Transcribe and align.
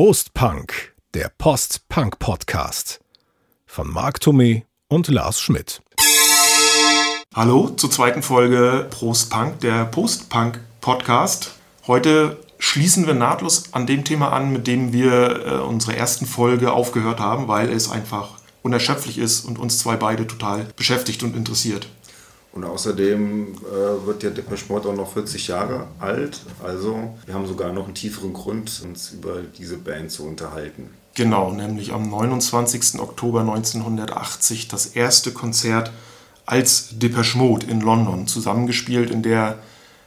Prost 0.00 0.32
Punk, 0.32 0.94
der 1.12 1.28
Post-Punk-Podcast 1.38 3.00
von 3.66 3.92
Marc 3.92 4.18
Thomé 4.20 4.62
und 4.86 5.08
Lars 5.08 5.40
Schmidt. 5.40 5.82
Hallo 7.34 7.70
zur 7.70 7.90
zweiten 7.90 8.22
Folge 8.22 8.86
Prost 8.90 9.28
Punk, 9.28 9.58
der 9.58 9.86
Post-Punk-Podcast. 9.86 11.56
Heute 11.88 12.38
schließen 12.60 13.08
wir 13.08 13.14
nahtlos 13.14 13.72
an 13.74 13.88
dem 13.88 14.04
Thema 14.04 14.32
an, 14.32 14.52
mit 14.52 14.68
dem 14.68 14.92
wir 14.92 15.44
äh, 15.44 15.50
unsere 15.62 15.96
ersten 15.96 16.26
Folge 16.26 16.70
aufgehört 16.70 17.18
haben, 17.18 17.48
weil 17.48 17.68
es 17.68 17.90
einfach 17.90 18.38
unerschöpflich 18.62 19.18
ist 19.18 19.46
und 19.46 19.58
uns 19.58 19.80
zwei 19.80 19.96
beide 19.96 20.28
total 20.28 20.68
beschäftigt 20.76 21.24
und 21.24 21.34
interessiert. 21.34 21.88
Und 22.52 22.64
außerdem 22.64 23.54
äh, 23.54 24.06
wird 24.06 24.22
der 24.22 24.30
Depeche 24.30 24.64
Mode 24.68 24.88
auch 24.88 24.94
noch 24.94 25.12
40 25.12 25.48
Jahre 25.48 25.86
alt. 26.00 26.40
Also 26.64 27.14
wir 27.26 27.34
haben 27.34 27.46
sogar 27.46 27.72
noch 27.72 27.84
einen 27.84 27.94
tieferen 27.94 28.32
Grund, 28.32 28.82
uns 28.84 29.12
über 29.12 29.42
diese 29.56 29.76
Band 29.76 30.10
zu 30.10 30.26
unterhalten. 30.26 30.90
Genau, 31.14 31.50
nämlich 31.52 31.92
am 31.92 32.08
29. 32.08 33.00
Oktober 33.00 33.40
1980 33.40 34.68
das 34.68 34.86
erste 34.86 35.32
Konzert 35.32 35.92
als 36.46 36.98
Depeche 36.98 37.36
Mode 37.36 37.66
in 37.66 37.80
London 37.80 38.26
zusammengespielt. 38.26 39.10
In 39.10 39.22
der 39.22 39.58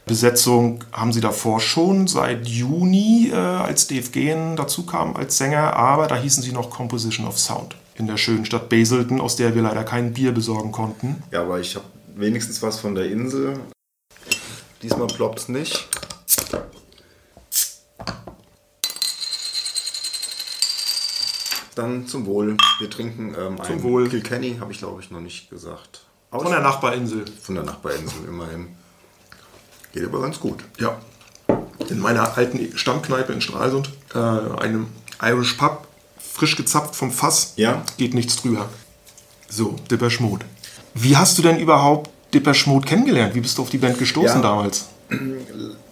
Besetzung 0.04 0.82
haben 0.90 1.12
sie 1.12 1.20
davor 1.20 1.60
schon 1.60 2.08
seit 2.08 2.48
Juni, 2.48 3.30
äh, 3.32 3.36
als 3.36 3.86
Dave 3.86 4.10
Gehen 4.10 4.56
dazu 4.56 4.84
kam 4.84 5.16
als 5.16 5.38
Sänger, 5.38 5.76
aber 5.76 6.08
da 6.08 6.16
hießen 6.16 6.42
sie 6.42 6.52
noch 6.52 6.70
Composition 6.70 7.26
of 7.26 7.38
Sound 7.38 7.76
in 7.94 8.06
der 8.06 8.16
schönen 8.16 8.44
Stadt 8.44 8.68
Basildon, 8.68 9.20
aus 9.20 9.36
der 9.36 9.54
wir 9.54 9.62
leider 9.62 9.84
kein 9.84 10.12
Bier 10.12 10.32
besorgen 10.32 10.72
konnten. 10.72 11.22
Ja, 11.30 11.42
aber 11.42 11.60
ich 11.60 11.76
habe 11.76 11.84
wenigstens 12.14 12.62
was 12.62 12.78
von 12.80 12.94
der 12.94 13.06
Insel. 13.06 13.58
Diesmal 14.82 15.06
ploppt 15.06 15.38
es 15.40 15.48
nicht. 15.48 15.88
Dann 21.74 22.06
zum 22.06 22.26
Wohl. 22.26 22.56
Wir 22.78 22.90
trinken 22.90 23.34
ähm, 23.38 23.56
Zum 23.56 23.66
einen 23.66 23.82
Wohl. 23.82 24.08
Kilkenny, 24.08 24.56
habe 24.60 24.72
ich 24.72 24.78
glaube 24.78 25.00
ich 25.00 25.10
noch 25.10 25.20
nicht 25.20 25.48
gesagt. 25.50 26.04
Aus- 26.30 26.42
Von 26.42 26.52
der 26.52 26.60
Nachbarinsel. 26.60 27.24
Von 27.40 27.54
der 27.54 27.64
Nachbarinsel 27.64 28.24
immerhin. 28.26 28.68
Geht 29.92 30.04
aber 30.04 30.20
ganz 30.20 30.38
gut. 30.40 30.64
Ja. 30.78 31.00
In 31.88 31.98
meiner 31.98 32.36
alten 32.36 32.76
Stammkneipe 32.76 33.32
in 33.32 33.40
Stralsund, 33.40 33.90
äh, 34.14 34.18
einem 34.18 34.88
Irish 35.22 35.54
Pub, 35.54 35.86
frisch 36.18 36.56
gezapft 36.56 36.94
vom 36.94 37.10
Fass, 37.10 37.54
Ja. 37.56 37.84
geht 37.96 38.14
nichts 38.14 38.36
drüber. 38.36 38.68
So, 39.48 39.76
Depeche 39.90 40.22
Mode. 40.22 40.46
Wie 40.94 41.16
hast 41.16 41.38
du 41.38 41.42
denn 41.42 41.58
überhaupt 41.58 42.10
Depeche 42.34 42.68
Mode 42.68 42.86
kennengelernt? 42.86 43.34
Wie 43.34 43.40
bist 43.40 43.58
du 43.58 43.62
auf 43.62 43.70
die 43.70 43.78
Band 43.78 43.98
gestoßen 43.98 44.42
Ja. 44.42 44.48
damals? 44.48 44.86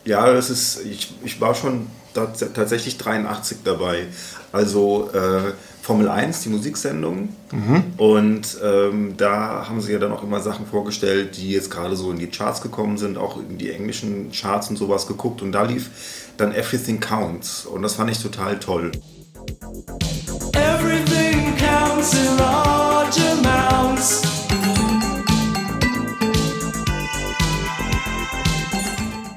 Ja, 0.04 0.32
das 0.32 0.48
ist, 0.50 0.80
ich, 0.84 1.12
ich 1.24 1.40
war 1.40 1.54
schon 1.54 1.86
tats 2.14 2.44
tatsächlich 2.54 2.96
83 2.98 3.58
dabei. 3.64 4.06
Also 4.52 5.10
äh, 5.12 5.52
Formel 5.82 6.08
1, 6.08 6.40
die 6.42 6.48
Musiksendung. 6.48 7.30
Und 7.98 8.42
ähm, 8.64 9.14
da 9.16 9.66
haben 9.68 9.80
sie 9.80 9.92
ja 9.92 9.98
dann 9.98 10.12
auch 10.12 10.22
immer 10.22 10.40
Sachen 10.40 10.66
vorgestellt, 10.66 11.36
die 11.36 11.50
jetzt 11.50 11.70
gerade 11.70 11.96
so 11.96 12.10
in 12.10 12.18
die 12.18 12.28
Charts 12.28 12.60
gekommen 12.62 12.96
sind, 12.96 13.18
auch 13.18 13.36
in 13.38 13.58
die 13.58 13.70
englischen 13.70 14.30
Charts 14.32 14.70
und 14.70 14.76
sowas 14.76 15.06
geguckt. 15.06 15.42
Und 15.42 15.52
da 15.52 15.62
lief 15.62 15.90
dann 16.36 16.54
Everything 16.54 17.00
Counts. 17.00 17.66
Und 17.66 17.82
das 17.82 17.94
fand 17.94 18.10
ich 18.10 18.18
total 18.18 18.58
toll. 18.58 18.92
Everything 20.54 21.56
counts 21.56 22.14
in 22.14 22.36
large 22.38 22.79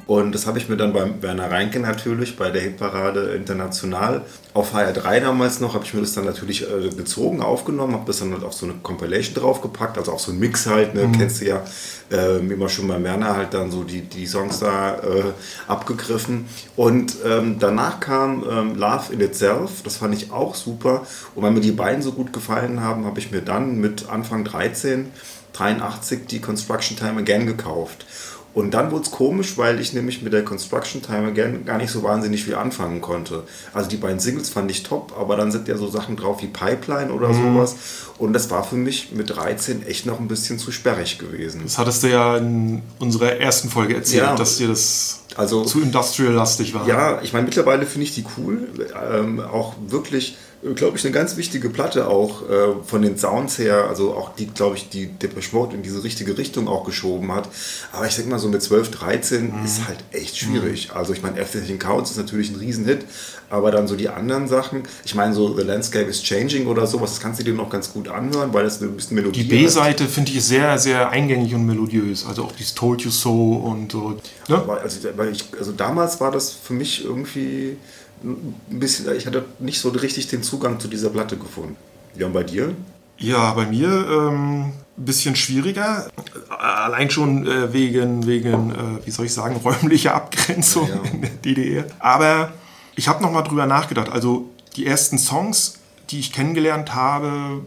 Und 0.05 0.33
das 0.35 0.47
habe 0.47 0.57
ich 0.57 0.69
mir 0.69 0.77
dann 0.77 0.93
beim 0.93 1.21
Werner 1.21 1.49
Reinke 1.49 1.79
natürlich 1.79 2.35
bei 2.35 2.49
der 2.49 2.61
Hitparade 2.61 3.33
international 3.35 4.23
auf 4.53 4.75
HR3 4.75 5.21
damals 5.21 5.59
noch, 5.59 5.73
habe 5.73 5.85
ich 5.85 5.93
mir 5.93 6.01
das 6.01 6.13
dann 6.13 6.25
natürlich 6.25 6.63
äh, 6.63 6.89
gezogen, 6.89 7.41
aufgenommen, 7.41 7.93
habe 7.93 8.05
das 8.05 8.19
dann 8.19 8.33
halt 8.33 8.43
auf 8.43 8.53
so 8.53 8.65
eine 8.65 8.75
Compilation 8.83 9.35
draufgepackt, 9.35 9.97
also 9.97 10.11
auf 10.11 10.21
so 10.21 10.31
einen 10.31 10.39
Mix 10.39 10.67
halt, 10.67 10.93
ne, 10.93 11.09
kennst 11.17 11.41
du 11.41 11.45
ja, 11.45 11.63
äh, 12.11 12.37
immer 12.37 12.69
schon 12.69 12.87
beim 12.87 13.03
Werner 13.03 13.35
halt 13.35 13.53
dann 13.53 13.71
so 13.71 13.83
die, 13.83 14.01
die 14.01 14.27
Songs 14.27 14.59
da 14.59 14.95
äh, 14.95 15.23
abgegriffen. 15.67 16.45
Und 16.75 17.15
ähm, 17.25 17.57
danach 17.59 17.99
kam 17.99 18.43
ähm, 18.49 18.75
Love 18.75 19.13
in 19.13 19.21
Itself, 19.21 19.81
das 19.83 19.97
fand 19.97 20.13
ich 20.13 20.31
auch 20.31 20.53
super. 20.53 21.01
Und 21.33 21.43
weil 21.43 21.51
mir 21.51 21.61
die 21.61 21.71
beiden 21.71 22.01
so 22.01 22.11
gut 22.11 22.31
gefallen 22.31 22.81
haben, 22.81 23.05
habe 23.05 23.19
ich 23.19 23.31
mir 23.31 23.41
dann 23.41 23.79
mit 23.79 24.09
Anfang 24.09 24.43
13, 24.43 25.11
83 25.53 26.27
die 26.27 26.41
Construction 26.41 26.97
Time 26.97 27.19
Again 27.21 27.47
gekauft. 27.47 28.05
Und 28.53 28.75
dann 28.75 28.91
wurde 28.91 29.03
es 29.05 29.11
komisch, 29.11 29.57
weil 29.57 29.79
ich 29.79 29.93
nämlich 29.93 30.21
mit 30.21 30.31
der 30.31 30.43
Construction 30.45 31.01
Time 31.01 31.27
Again 31.29 31.65
gar 31.65 31.77
nicht 31.79 31.89
so 31.89 32.03
wahnsinnig 32.03 32.43
viel 32.43 32.53
anfangen 32.53 33.01
konnte. 33.01 33.43
Also 33.73 33.89
die 33.89 33.97
beiden 33.97 34.19
Singles 34.19 34.49
fand 34.49 34.69
ich 34.69 34.83
top, 34.83 35.13
aber 35.19 35.35
dann 35.37 35.51
sind 35.51 35.67
ja 35.67 35.75
so 35.75 35.89
Sachen 35.89 36.15
drauf 36.17 36.41
wie 36.43 36.47
Pipeline 36.47 37.11
oder 37.11 37.33
sowas. 37.33 37.75
Und 38.19 38.33
das 38.33 38.51
war 38.51 38.63
für 38.63 38.75
mich 38.75 39.11
mit 39.11 39.35
13 39.35 39.87
echt 39.87 40.05
noch 40.05 40.19
ein 40.19 40.27
bisschen 40.27 40.59
zu 40.59 40.71
sperrig 40.71 41.17
gewesen. 41.17 41.61
Das 41.63 41.79
hattest 41.79 42.03
du 42.03 42.11
ja 42.11 42.37
in 42.37 42.83
unserer 42.99 43.37
ersten 43.37 43.69
Folge 43.69 43.95
erzählt, 43.95 44.21
Ja. 44.23 44.35
dass 44.35 44.57
dir 44.57 44.67
das 44.67 45.22
Also- 45.35 45.63
zu 45.65 45.81
industrial-lastig 45.81 46.73
war. 46.73 46.87
Ja, 46.87 47.21
ich 47.21 47.33
meine, 47.33 47.45
mittlerweile 47.45 47.85
finde 47.85 48.05
ich 48.05 48.15
die 48.15 48.25
cool. 48.37 48.67
Ähm, 49.11 49.39
auch 49.39 49.73
wirklich, 49.87 50.37
glaube 50.75 50.97
ich, 50.97 51.03
eine 51.05 51.13
ganz 51.13 51.35
wichtige 51.37 51.69
Platte 51.69 52.07
auch 52.07 52.49
äh, 52.49 52.55
von 52.85 53.01
den 53.01 53.17
Sounds 53.17 53.57
her. 53.57 53.85
Also 53.89 54.13
auch 54.13 54.35
die, 54.35 54.47
glaube 54.47 54.75
ich, 54.77 54.89
die 54.89 55.07
Depeche 55.07 55.55
Mode 55.55 55.75
in 55.75 55.83
diese 55.83 56.03
richtige 56.03 56.37
Richtung 56.37 56.67
auch 56.67 56.85
geschoben 56.85 57.33
hat. 57.33 57.49
Aber 57.91 58.05
ich 58.07 58.15
denke 58.15 58.31
mal, 58.31 58.39
so 58.39 58.47
mit 58.47 58.61
12, 58.61 58.91
13 58.91 59.53
ist 59.65 59.87
halt 59.87 59.97
echt 60.11 60.37
schwierig. 60.37 60.91
Also 60.93 61.13
ich 61.13 61.21
meine, 61.21 61.39
Everything 61.39 61.79
Counts 61.79 62.11
ist 62.11 62.17
natürlich 62.17 62.49
ein 62.51 62.55
Riesenhit. 62.57 63.05
Aber 63.53 63.69
dann 63.69 63.87
so 63.87 63.95
die 63.95 64.09
anderen 64.09 64.47
Sachen, 64.47 64.81
ich 65.05 65.13
meine, 65.13 65.31
so 65.35 65.55
The 65.55 65.61
Landscape 65.61 66.05
is 66.05 66.23
Changing 66.23 66.65
oder 66.65 66.87
sowas, 66.87 67.11
das 67.11 67.19
kannst 67.19 67.39
du 67.39 67.43
dir 67.43 67.53
noch 67.53 67.69
ganz 67.69 67.93
gut 67.93 68.07
anhören, 68.07 68.51
weil 68.51 68.63
das 68.63 68.81
ein 68.81 68.95
bisschen 68.95 69.13
Melodie 69.13 69.43
Die. 69.43 69.47
B-Seite 69.47 70.05
finde 70.07 70.31
ich 70.31 70.43
sehr, 70.43 70.79
sehr 70.79 71.11
eingängig 71.11 71.53
und 71.53 71.63
melodiös. 71.67 72.25
Also 72.25 72.45
auch 72.45 72.51
dieses 72.51 72.73
Told 72.73 73.01
You 73.01 73.11
So 73.11 73.53
und 73.57 73.91
so. 73.91 74.17
Ne? 74.47 74.55
Aber 74.55 74.81
also, 74.81 75.07
ich, 75.31 75.45
also 75.55 75.71
damals 75.71 76.19
war 76.19 76.31
das 76.31 76.51
für 76.51 76.73
mich 76.73 77.05
irgendwie 77.05 77.77
ein 78.23 78.55
bisschen, 78.79 79.15
ich 79.15 79.27
hatte 79.27 79.45
nicht 79.59 79.79
so 79.79 79.89
richtig 79.89 80.25
den 80.29 80.41
Zugang 80.41 80.79
zu 80.79 80.87
dieser 80.87 81.11
Platte 81.11 81.37
gefunden. 81.37 81.75
Ja, 82.17 82.25
und 82.25 82.33
bei 82.33 82.41
dir? 82.43 82.73
Ja, 83.19 83.53
bei 83.53 83.67
mir 83.67 83.87
ähm, 83.87 84.61
ein 84.63 84.73
bisschen 85.05 85.35
schwieriger. 85.35 86.07
Allein 86.57 87.11
schon 87.11 87.45
äh, 87.45 87.71
wegen, 87.71 88.25
wegen 88.25 88.71
äh, 88.71 89.05
wie 89.05 89.11
soll 89.11 89.27
ich 89.27 89.33
sagen, 89.33 89.57
räumlicher 89.63 90.15
Abgrenzung 90.15 90.89
Ja, 90.89 90.95
ja. 90.95 91.01
in 91.11 91.21
der 91.21 91.29
DDR. 91.29 91.85
Aber 91.99 92.51
ich 92.95 93.07
habe 93.07 93.21
nochmal 93.21 93.43
drüber 93.43 93.65
nachgedacht. 93.65 94.09
Also 94.09 94.49
die 94.75 94.85
ersten 94.85 95.17
Songs, 95.17 95.79
die 96.09 96.19
ich 96.19 96.31
kennengelernt 96.31 96.93
habe 96.93 97.61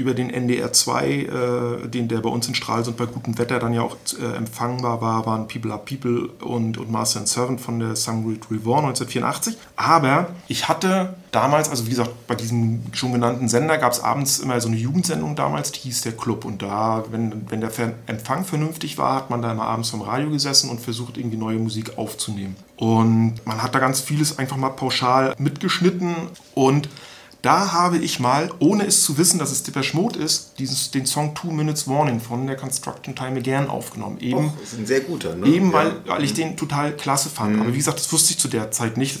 über 0.00 0.14
den 0.14 0.30
NDR 0.30 0.72
2, 0.72 1.08
äh, 1.08 1.88
den 1.88 2.08
der 2.08 2.18
bei 2.20 2.30
uns 2.30 2.48
in 2.48 2.54
Stralsund 2.54 2.96
bei 2.96 3.06
gutem 3.06 3.38
Wetter 3.38 3.58
dann 3.58 3.74
ja 3.74 3.82
auch 3.82 3.96
äh, 4.20 4.36
empfangbar 4.36 5.00
war, 5.00 5.26
waren 5.26 5.46
People 5.46 5.70
Are 5.72 5.82
People 5.84 6.30
und, 6.40 6.78
und 6.78 6.90
Master 6.90 7.20
and 7.20 7.28
Servant 7.28 7.60
von 7.60 7.78
der 7.78 7.96
Sangrid 7.96 8.50
Reborn 8.50 8.86
1984. 8.86 9.56
Aber 9.76 10.28
ich 10.48 10.68
hatte 10.68 11.14
damals, 11.32 11.68
also 11.68 11.86
wie 11.86 11.90
gesagt, 11.90 12.26
bei 12.26 12.34
diesem 12.34 12.82
schon 12.92 13.12
genannten 13.12 13.48
Sender 13.48 13.78
gab 13.78 13.92
es 13.92 14.02
abends 14.02 14.38
immer 14.38 14.60
so 14.60 14.68
eine 14.68 14.76
Jugendsendung 14.76 15.36
damals, 15.36 15.72
die 15.72 15.80
hieß 15.80 16.02
der 16.02 16.12
Club. 16.12 16.44
Und 16.44 16.62
da, 16.62 17.04
wenn, 17.10 17.50
wenn 17.50 17.60
der 17.60 17.70
Empfang 18.06 18.44
vernünftig 18.44 18.98
war, 18.98 19.14
hat 19.14 19.30
man 19.30 19.42
da 19.42 19.52
immer 19.52 19.64
abends 19.64 19.90
vom 19.90 20.02
Radio 20.02 20.30
gesessen 20.30 20.70
und 20.70 20.80
versucht, 20.80 21.18
irgendwie 21.18 21.36
neue 21.36 21.58
Musik 21.58 21.98
aufzunehmen. 21.98 22.56
Und 22.76 23.34
man 23.44 23.62
hat 23.62 23.74
da 23.74 23.78
ganz 23.78 24.00
vieles 24.00 24.38
einfach 24.38 24.56
mal 24.56 24.70
pauschal 24.70 25.34
mitgeschnitten 25.38 26.14
und 26.54 26.88
da 27.42 27.72
habe 27.72 27.98
ich 27.98 28.20
mal, 28.20 28.50
ohne 28.58 28.84
es 28.86 29.02
zu 29.02 29.16
wissen, 29.16 29.38
dass 29.38 29.50
es 29.50 29.62
Depeche 29.62 29.96
Mode 29.96 30.18
ist, 30.18 30.52
dieses, 30.58 30.90
den 30.90 31.06
Song 31.06 31.34
Two 31.34 31.50
Minutes 31.50 31.88
Warning 31.88 32.20
von 32.20 32.46
der 32.46 32.56
Construction 32.56 33.14
Time 33.14 33.38
Again 33.38 33.68
aufgenommen. 33.68 34.18
Eben, 34.20 34.48
Och, 34.48 34.62
ist 34.62 34.78
ein 34.78 34.86
sehr 34.86 35.00
guter, 35.00 35.34
ne? 35.34 35.46
eben 35.46 35.68
Ja. 35.68 35.72
weil, 35.72 35.92
weil 36.06 36.24
ich 36.24 36.34
den 36.34 36.56
total 36.56 36.92
klasse 36.92 37.30
fand. 37.30 37.58
Aber 37.60 37.72
wie 37.72 37.78
gesagt, 37.78 37.98
das 37.98 38.12
wusste 38.12 38.32
ich 38.32 38.38
zu 38.38 38.48
der 38.48 38.70
Zeit 38.70 38.96
nicht. 38.96 39.20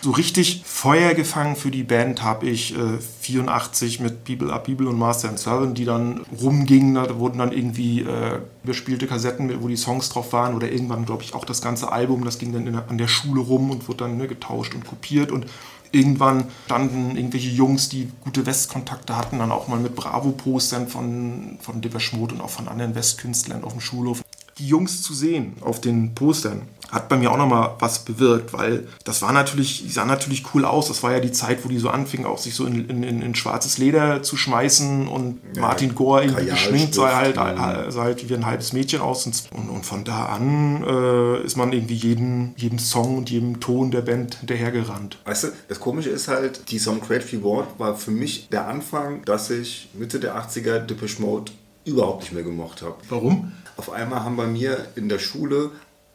So 0.00 0.10
richtig 0.10 0.61
Feuer 0.82 1.14
gefangen 1.14 1.54
für 1.54 1.70
die 1.70 1.84
Band 1.84 2.24
habe 2.24 2.46
ich 2.46 2.76
äh, 2.76 2.98
84 2.98 4.00
mit 4.00 4.24
People 4.24 4.52
Are 4.52 4.60
People 4.60 4.88
und 4.88 4.98
Master 4.98 5.28
and 5.28 5.38
Servant, 5.38 5.78
die 5.78 5.84
dann 5.84 6.22
rumgingen. 6.42 6.96
Da 6.96 7.20
wurden 7.20 7.38
dann 7.38 7.52
irgendwie 7.52 8.00
äh, 8.00 8.40
überspielte 8.64 9.06
Kassetten, 9.06 9.46
mit, 9.46 9.62
wo 9.62 9.68
die 9.68 9.76
Songs 9.76 10.08
drauf 10.08 10.32
waren. 10.32 10.56
Oder 10.56 10.72
irgendwann, 10.72 11.06
glaube 11.06 11.22
ich, 11.22 11.34
auch 11.34 11.44
das 11.44 11.62
ganze 11.62 11.92
Album. 11.92 12.24
Das 12.24 12.40
ging 12.40 12.52
dann 12.52 12.66
in 12.66 12.74
an 12.74 12.98
der 12.98 13.06
Schule 13.06 13.42
rum 13.42 13.70
und 13.70 13.86
wurde 13.86 13.98
dann 13.98 14.16
ne, 14.16 14.26
getauscht 14.26 14.74
und 14.74 14.84
kopiert. 14.84 15.30
Und 15.30 15.46
irgendwann 15.92 16.48
standen 16.64 17.16
irgendwelche 17.16 17.50
Jungs, 17.50 17.88
die 17.88 18.10
gute 18.20 18.44
Westkontakte 18.44 19.16
hatten, 19.16 19.38
dann 19.38 19.52
auch 19.52 19.68
mal 19.68 19.78
mit 19.78 19.94
Bravo-Postern 19.94 20.88
von, 20.88 21.58
von 21.60 21.80
Depeche 21.80 22.16
und 22.16 22.40
auch 22.40 22.50
von 22.50 22.66
anderen 22.66 22.96
Westkünstlern 22.96 23.62
auf 23.62 23.70
dem 23.70 23.80
Schulhof. 23.80 24.24
Die 24.58 24.66
Jungs 24.66 25.02
zu 25.02 25.14
sehen 25.14 25.54
auf 25.60 25.80
den 25.80 26.14
Postern 26.14 26.62
hat 26.92 27.08
bei 27.08 27.16
mir 27.16 27.32
auch 27.32 27.38
nochmal 27.38 27.70
was 27.78 28.00
bewirkt, 28.00 28.52
weil 28.52 28.86
das 29.04 29.22
war 29.22 29.32
natürlich, 29.32 29.82
die 29.82 29.90
sah 29.90 30.04
natürlich 30.04 30.44
cool 30.54 30.66
aus. 30.66 30.88
Das 30.88 31.02
war 31.02 31.12
ja 31.12 31.20
die 31.20 31.32
Zeit, 31.32 31.64
wo 31.64 31.68
die 31.70 31.78
so 31.78 31.88
anfingen, 31.88 32.26
auch 32.26 32.36
sich 32.36 32.54
so 32.54 32.66
in, 32.66 32.86
in, 32.88 33.22
in 33.22 33.34
schwarzes 33.34 33.78
Leder 33.78 34.22
zu 34.22 34.36
schmeißen 34.36 35.08
und 35.08 35.40
Ja, 35.54 35.62
Martin 35.62 35.94
Gore 35.94 36.24
irgendwie 36.24 36.44
geschminkt 36.44 36.94
sah 36.94 37.16
halt, 37.16 37.36
Kajalstift, 37.36 37.92
sah 37.92 38.02
halt 38.02 38.28
wie 38.28 38.34
ein 38.34 38.44
halbes 38.44 38.74
Mädchen 38.74 39.00
aus. 39.00 39.24
Und, 39.24 39.70
und 39.70 39.86
von 39.86 40.04
da 40.04 40.26
an 40.26 40.84
äh, 40.86 41.42
ist 41.42 41.56
man 41.56 41.72
irgendwie 41.72 41.94
jedem, 41.94 42.52
jedem 42.56 42.78
Song 42.78 43.16
und 43.16 43.30
jedem 43.30 43.58
Ton 43.58 43.90
der 43.90 44.02
Band 44.02 44.34
hinterhergerannt. 44.34 45.16
Weißt 45.24 45.44
du, 45.44 45.48
das 45.68 45.80
Komische 45.80 46.10
ist 46.10 46.28
halt, 46.28 46.70
die 46.70 46.78
Some 46.78 47.00
Great 47.00 47.32
Reward 47.32 47.68
war 47.78 47.96
für 47.96 48.10
mich 48.10 48.50
der 48.50 48.68
Anfang, 48.68 49.24
dass 49.24 49.48
ich 49.48 49.88
Mitte 49.94 50.20
der 50.20 50.36
80er 50.36 50.80
Depeche 50.80 51.22
Mode 51.22 51.52
überhaupt 51.84 52.22
nicht 52.22 52.32
mehr 52.32 52.42
gemocht 52.42 52.82
habe. 52.82 52.96
Warum? 53.08 53.52
Auf 53.82 53.90
einmal 53.90 54.22
haben 54.22 54.36
bei 54.36 54.46
mir 54.46 54.86
in 54.94 55.08
der 55.08 55.18
Schule 55.18 55.72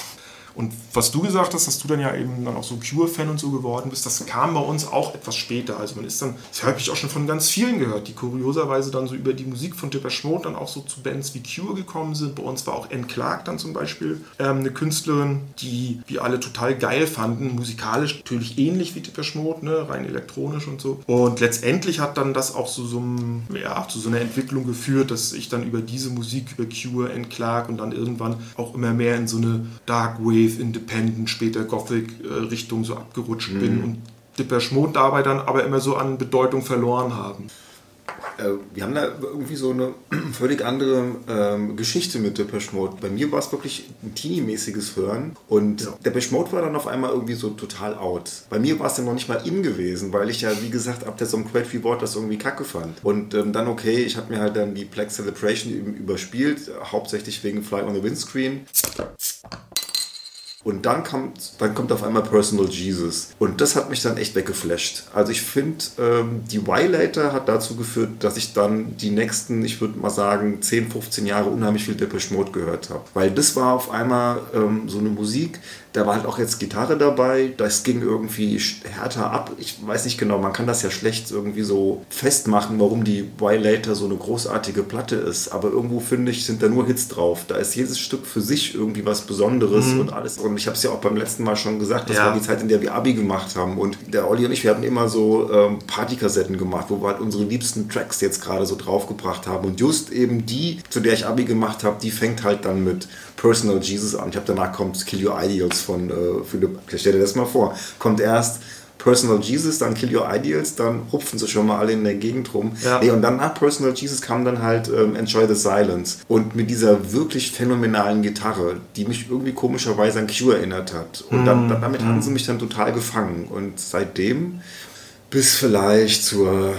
Und 0.57 0.73
was 0.91 1.11
du 1.11 1.21
gesagt 1.21 1.53
hast, 1.53 1.67
dass 1.67 1.77
du 1.77 1.87
dann 1.87 1.99
ja 1.99 2.15
eben 2.15 2.43
dann 2.43 2.57
auch 2.57 2.63
so 2.63 2.77
Cure-Fan 2.77 3.29
und 3.29 3.39
so 3.39 3.51
geworden 3.51 3.91
bist, 3.91 4.07
das 4.07 4.25
kam 4.25 4.55
bei 4.55 4.59
uns 4.59 4.87
auch 4.87 5.13
etwas 5.13 5.35
später. 5.35 5.79
Also 5.79 5.95
man 5.95 6.05
ist 6.05 6.19
dann, 6.19 6.35
das 6.49 6.63
habe 6.63 6.79
ich 6.79 6.89
auch 6.89 6.95
schon 6.95 7.11
von 7.11 7.27
ganz 7.27 7.49
vielen 7.49 7.77
gehört, 7.77 8.07
die 8.07 8.13
kurioserweise 8.13 8.89
dann 8.89 9.07
so 9.07 9.13
über 9.13 9.33
die 9.33 9.45
Musik 9.45 9.75
von 9.75 9.91
Depeche 9.91 10.25
Mode 10.25 10.45
dann 10.45 10.55
auch 10.55 10.67
so 10.67 10.81
zu 10.81 11.01
Bands 11.01 11.35
wie 11.35 11.43
Cure 11.43 11.75
gekommen 11.75 12.15
sind. 12.15 12.33
Bei 12.33 12.41
uns 12.41 12.65
war 12.65 12.73
auch 12.73 12.89
Anne 12.89 13.03
Clark 13.03 13.45
dann 13.45 13.59
zum 13.59 13.73
Beispiel 13.73 14.21
ähm, 14.39 14.57
eine 14.57 14.71
Künstlerin, 14.71 15.41
die 15.59 16.01
wir 16.07 16.23
alle 16.23 16.39
total 16.39 16.75
geil 16.75 17.05
fanden, 17.05 17.53
musikalisch 17.53 18.17
natürlich 18.17 18.57
ähnlich 18.57 18.95
wie 18.95 19.01
Depeche 19.01 19.37
Mode, 19.37 19.63
ne? 19.63 19.87
rein 19.87 20.05
elektronisch 20.05 20.67
und 20.67 20.81
so. 20.81 21.01
Und 21.05 21.39
letztendlich 21.39 21.99
hat 21.99 22.17
dann 22.17 22.33
das 22.33 22.55
auch 22.55 22.67
so, 22.67 22.83
so, 22.87 23.03
ja, 23.53 23.87
zu 23.87 23.99
so 23.99 24.09
einer 24.09 24.21
Entwicklung 24.21 24.65
geführt, 24.65 25.11
dass 25.11 25.33
ich 25.33 25.49
dann 25.49 25.61
über 25.61 25.81
diese 25.81 26.09
Musik, 26.09 26.55
über 26.57 26.67
Cure, 26.67 27.11
Anne 27.13 27.27
Clark 27.27 27.69
und 27.69 27.77
dann 27.77 27.91
irgendwann 27.91 28.37
auch 28.55 28.73
immer 28.73 28.93
mehr 28.93 29.17
in 29.17 29.27
so 29.27 29.37
eine 29.37 29.67
Dark 29.85 30.19
Wave, 30.19 30.46
Independent, 30.55 31.29
später 31.29 31.63
Gothic-Richtung 31.63 32.83
so 32.83 32.95
abgerutscht 32.95 33.53
Mhm. 33.53 33.59
bin 33.59 33.83
und 33.83 33.97
Depeche 34.39 34.73
Mode 34.75 34.93
dabei 34.93 35.23
dann 35.23 35.39
aber 35.39 35.63
immer 35.65 35.79
so 35.79 35.95
an 35.95 36.17
Bedeutung 36.17 36.61
verloren 36.61 37.15
haben. 37.15 37.47
Äh, 38.37 38.43
wir 38.73 38.83
haben 38.83 38.93
da 38.93 39.05
irgendwie 39.21 39.55
so 39.55 39.71
eine 39.71 39.93
völlig 40.31 40.63
andere 40.63 41.03
ähm, 41.27 41.75
Geschichte 41.75 42.19
mit 42.19 42.37
Depeche 42.37 42.75
Mode. 42.75 42.97
Bei 43.01 43.09
mir 43.09 43.31
war 43.31 43.39
es 43.39 43.51
wirklich 43.51 43.89
ein 44.03 44.13
teenie-mäßiges 44.13 44.95
Hören 44.95 45.35
und 45.49 45.81
Ja. 45.81 45.93
Depeche 46.05 46.31
Mode 46.33 46.51
war 46.51 46.61
dann 46.61 46.75
auf 46.75 46.85
einmal 46.87 47.11
irgendwie 47.11 47.33
so 47.33 47.49
total 47.49 47.95
out. 47.95 48.31
Bei 48.51 48.59
mir 48.59 48.79
war 48.79 48.87
es 48.87 48.93
dann 48.93 49.05
noch 49.05 49.13
nicht 49.15 49.27
mal 49.27 49.41
in 49.43 49.63
gewesen, 49.63 50.13
weil 50.13 50.29
ich 50.29 50.41
ja, 50.41 50.51
wie 50.61 50.69
gesagt, 50.69 51.05
ab 51.07 51.17
der 51.17 51.25
Some 51.27 51.45
Great 51.51 51.73
Reward 51.73 52.01
das 52.03 52.15
irgendwie 52.15 52.37
kacke 52.37 52.63
fand. 52.63 53.03
Und 53.03 53.33
ähm, 53.33 53.51
dann 53.53 53.67
okay, 53.67 53.97
ich 54.03 54.17
habe 54.17 54.31
mir 54.31 54.39
halt 54.39 54.55
dann 54.55 54.75
die 54.75 54.85
Black 54.85 55.09
Celebration 55.11 55.73
eben 55.73 55.95
überspielt, 55.95 56.69
hauptsächlich 56.91 57.43
wegen 57.43 57.63
Fly 57.63 57.81
on 57.81 57.95
the 57.95 58.03
Windscreen. 58.03 58.61
Und 60.67 60.86
dann 60.86 61.05
kommt, 61.05 61.53
dann 61.59 61.74
kommt 61.74 61.93
auf 61.93 62.03
einmal 62.03 62.24
Personal 62.24 62.65
Jesus. 62.65 63.29
Und 63.39 63.62
das 63.62 63.77
hat 63.77 63.89
mich 63.89 64.01
dann 64.01 64.17
echt 64.17 64.36
weggeflasht. 64.36 65.03
Also 65.13 65.31
ich 65.31 65.41
finde, 65.41 65.77
ähm, 65.97 66.41
die 66.51 66.67
Violator 66.67 67.31
hat 67.31 67.47
dazu 67.47 67.77
geführt, 67.77 68.09
dass 68.19 68.36
ich 68.36 68.51
dann 68.51 68.97
die 68.97 69.12
nächsten, 69.12 69.63
ich 69.63 69.79
würde 69.79 69.97
mal 69.97 70.09
sagen, 70.09 70.62
10, 70.62 70.91
15 70.91 71.25
Jahre 71.25 71.50
unheimlich 71.50 71.86
viel 71.86 71.95
Depeche 71.95 72.33
Mode 72.33 72.51
gehört 72.51 72.89
habe. 72.89 73.05
Weil 73.13 73.31
das 73.31 73.55
war 73.55 73.75
auf 73.75 73.91
einmal 73.91 74.41
ähm, 74.53 74.89
so 74.89 75.00
eine 75.00 75.07
Musik, 75.07 75.62
da 75.97 76.05
war 76.05 76.15
halt 76.15 76.25
auch 76.27 76.37
jetzt 76.37 76.59
Gitarre 76.59 76.97
dabei, 76.97 77.53
das 77.57 77.83
ging 77.83 78.01
irgendwie 78.01 78.59
härter 78.89 79.31
ab. 79.31 79.51
Ich 79.57 79.75
weiß 79.85 80.05
nicht 80.05 80.17
genau, 80.17 80.37
man 80.37 80.53
kann 80.53 80.67
das 80.67 80.83
ja 80.83 80.91
schlecht 80.91 81.31
irgendwie 81.31 81.63
so 81.63 82.05
festmachen, 82.09 82.79
warum 82.79 83.03
die 83.03 83.27
Violator 83.39 83.95
so 83.95 84.05
eine 84.05 84.15
großartige 84.15 84.83
Platte 84.83 85.15
ist. 85.15 85.49
Aber 85.49 85.69
irgendwo 85.71 85.99
finde 85.99 86.31
ich, 86.31 86.45
sind 86.45 86.61
da 86.61 86.69
nur 86.69 86.85
Hits 86.85 87.07
drauf. 87.07 87.45
Da 87.47 87.55
ist 87.55 87.75
jedes 87.75 87.97
Stück 87.97 88.25
für 88.27 88.41
sich 88.41 88.75
irgendwie 88.75 89.05
was 89.05 89.21
Besonderes 89.21 89.87
und 89.93 90.13
alles. 90.13 90.37
Und 90.37 90.55
ich 90.57 90.67
habe 90.67 90.77
es 90.77 90.83
ja 90.83 90.91
auch 90.91 90.99
beim 91.01 91.15
letzten 91.15 91.43
Mal 91.43 91.55
schon 91.55 91.79
gesagt, 91.79 92.09
das 92.09 92.17
Ja. 92.17 92.27
war 92.27 92.33
die 92.33 92.41
Zeit, 92.41 92.61
in 92.61 92.67
der 92.67 92.81
wir 92.81 92.93
Abi 92.93 93.13
gemacht 93.13 93.55
haben. 93.55 93.77
Und 93.79 93.97
der 94.13 94.29
Olli 94.29 94.45
und 94.45 94.51
ich, 94.51 94.63
wir 94.63 94.71
hatten 94.71 94.83
immer 94.83 95.09
so 95.09 95.51
ähm, 95.51 95.79
Partykassetten 95.87 96.57
gemacht, 96.57 96.85
wo 96.89 97.01
wir 97.01 97.07
halt 97.07 97.19
unsere 97.21 97.43
liebsten 97.43 97.89
Tracks 97.89 98.21
jetzt 98.21 98.41
gerade 98.43 98.65
so 98.67 98.75
draufgebracht 98.75 99.47
haben. 99.47 99.65
Und 99.67 99.79
just 99.79 100.11
eben 100.11 100.45
die, 100.45 100.79
zu 100.89 100.99
der 100.99 101.13
ich 101.13 101.25
Abi 101.25 101.45
gemacht 101.45 101.83
habe, 101.83 101.97
die 102.01 102.11
fängt 102.11 102.43
halt 102.43 102.65
dann 102.65 102.83
mit 102.83 103.07
Personal 103.35 103.79
Jesus 103.81 104.15
an. 104.15 104.29
Ich 104.29 104.35
habe 104.35 104.45
danach 104.47 104.73
kommt 104.73 105.05
Kill 105.05 105.25
Your 105.27 105.39
Ideals 105.41 105.79
von 105.88 106.10
äh, 106.10 106.44
Philipp. 106.46 106.79
Stell 106.96 107.13
dir 107.13 107.20
das 107.20 107.36
mal 107.36 107.46
vor. 107.46 107.75
Kommt 107.98 108.20
erst 108.20 108.62
Personal 108.98 109.39
Jesus, 109.39 109.77
dann 109.77 109.94
Kill 109.94 110.15
Your 110.15 110.27
Ideals, 110.34 110.75
dann 110.75 111.03
hupfen 111.12 111.38
sie 111.39 111.48
schon 111.48 111.67
mal 111.67 111.77
alle 111.77 111.94
in 111.94 112.03
der 112.03 112.15
Gegend 112.15 112.53
rum. 112.53 112.74
Ja. 112.84 113.00
Nee, 113.00 113.12
und 113.12 113.22
dann 113.22 113.38
nach 113.38 113.53
Personal 113.53 113.94
Jesus 113.94 114.22
kam 114.22 114.44
dann 114.44 114.62
halt 114.62 114.89
ähm, 114.89 115.15
Enjoy 115.15 115.48
the 115.48 115.56
Silence. 115.56 116.20
Und 116.27 116.56
mit 116.56 116.70
dieser 116.70 117.13
wirklich 117.13 117.51
phänomenalen 117.51 118.22
Gitarre, 118.22 118.77
die 118.96 119.06
mich 119.06 119.27
irgendwie 119.29 119.53
komischerweise 119.53 120.20
an 120.20 120.27
Cure 120.27 120.58
erinnert 120.58 120.94
hat. 120.94 121.24
Und 121.29 121.46
dann, 121.46 121.70
dann, 121.70 121.82
damit 121.82 122.03
haben 122.03 122.22
sie 122.22 122.32
mich 122.32 122.46
dann 122.46 122.60
total 122.60 122.91
gefangen. 122.91 123.48
Und 123.50 123.79
seitdem 123.79 124.62
bis 125.29 125.56
vielleicht 125.56 126.24
zur 126.24 126.74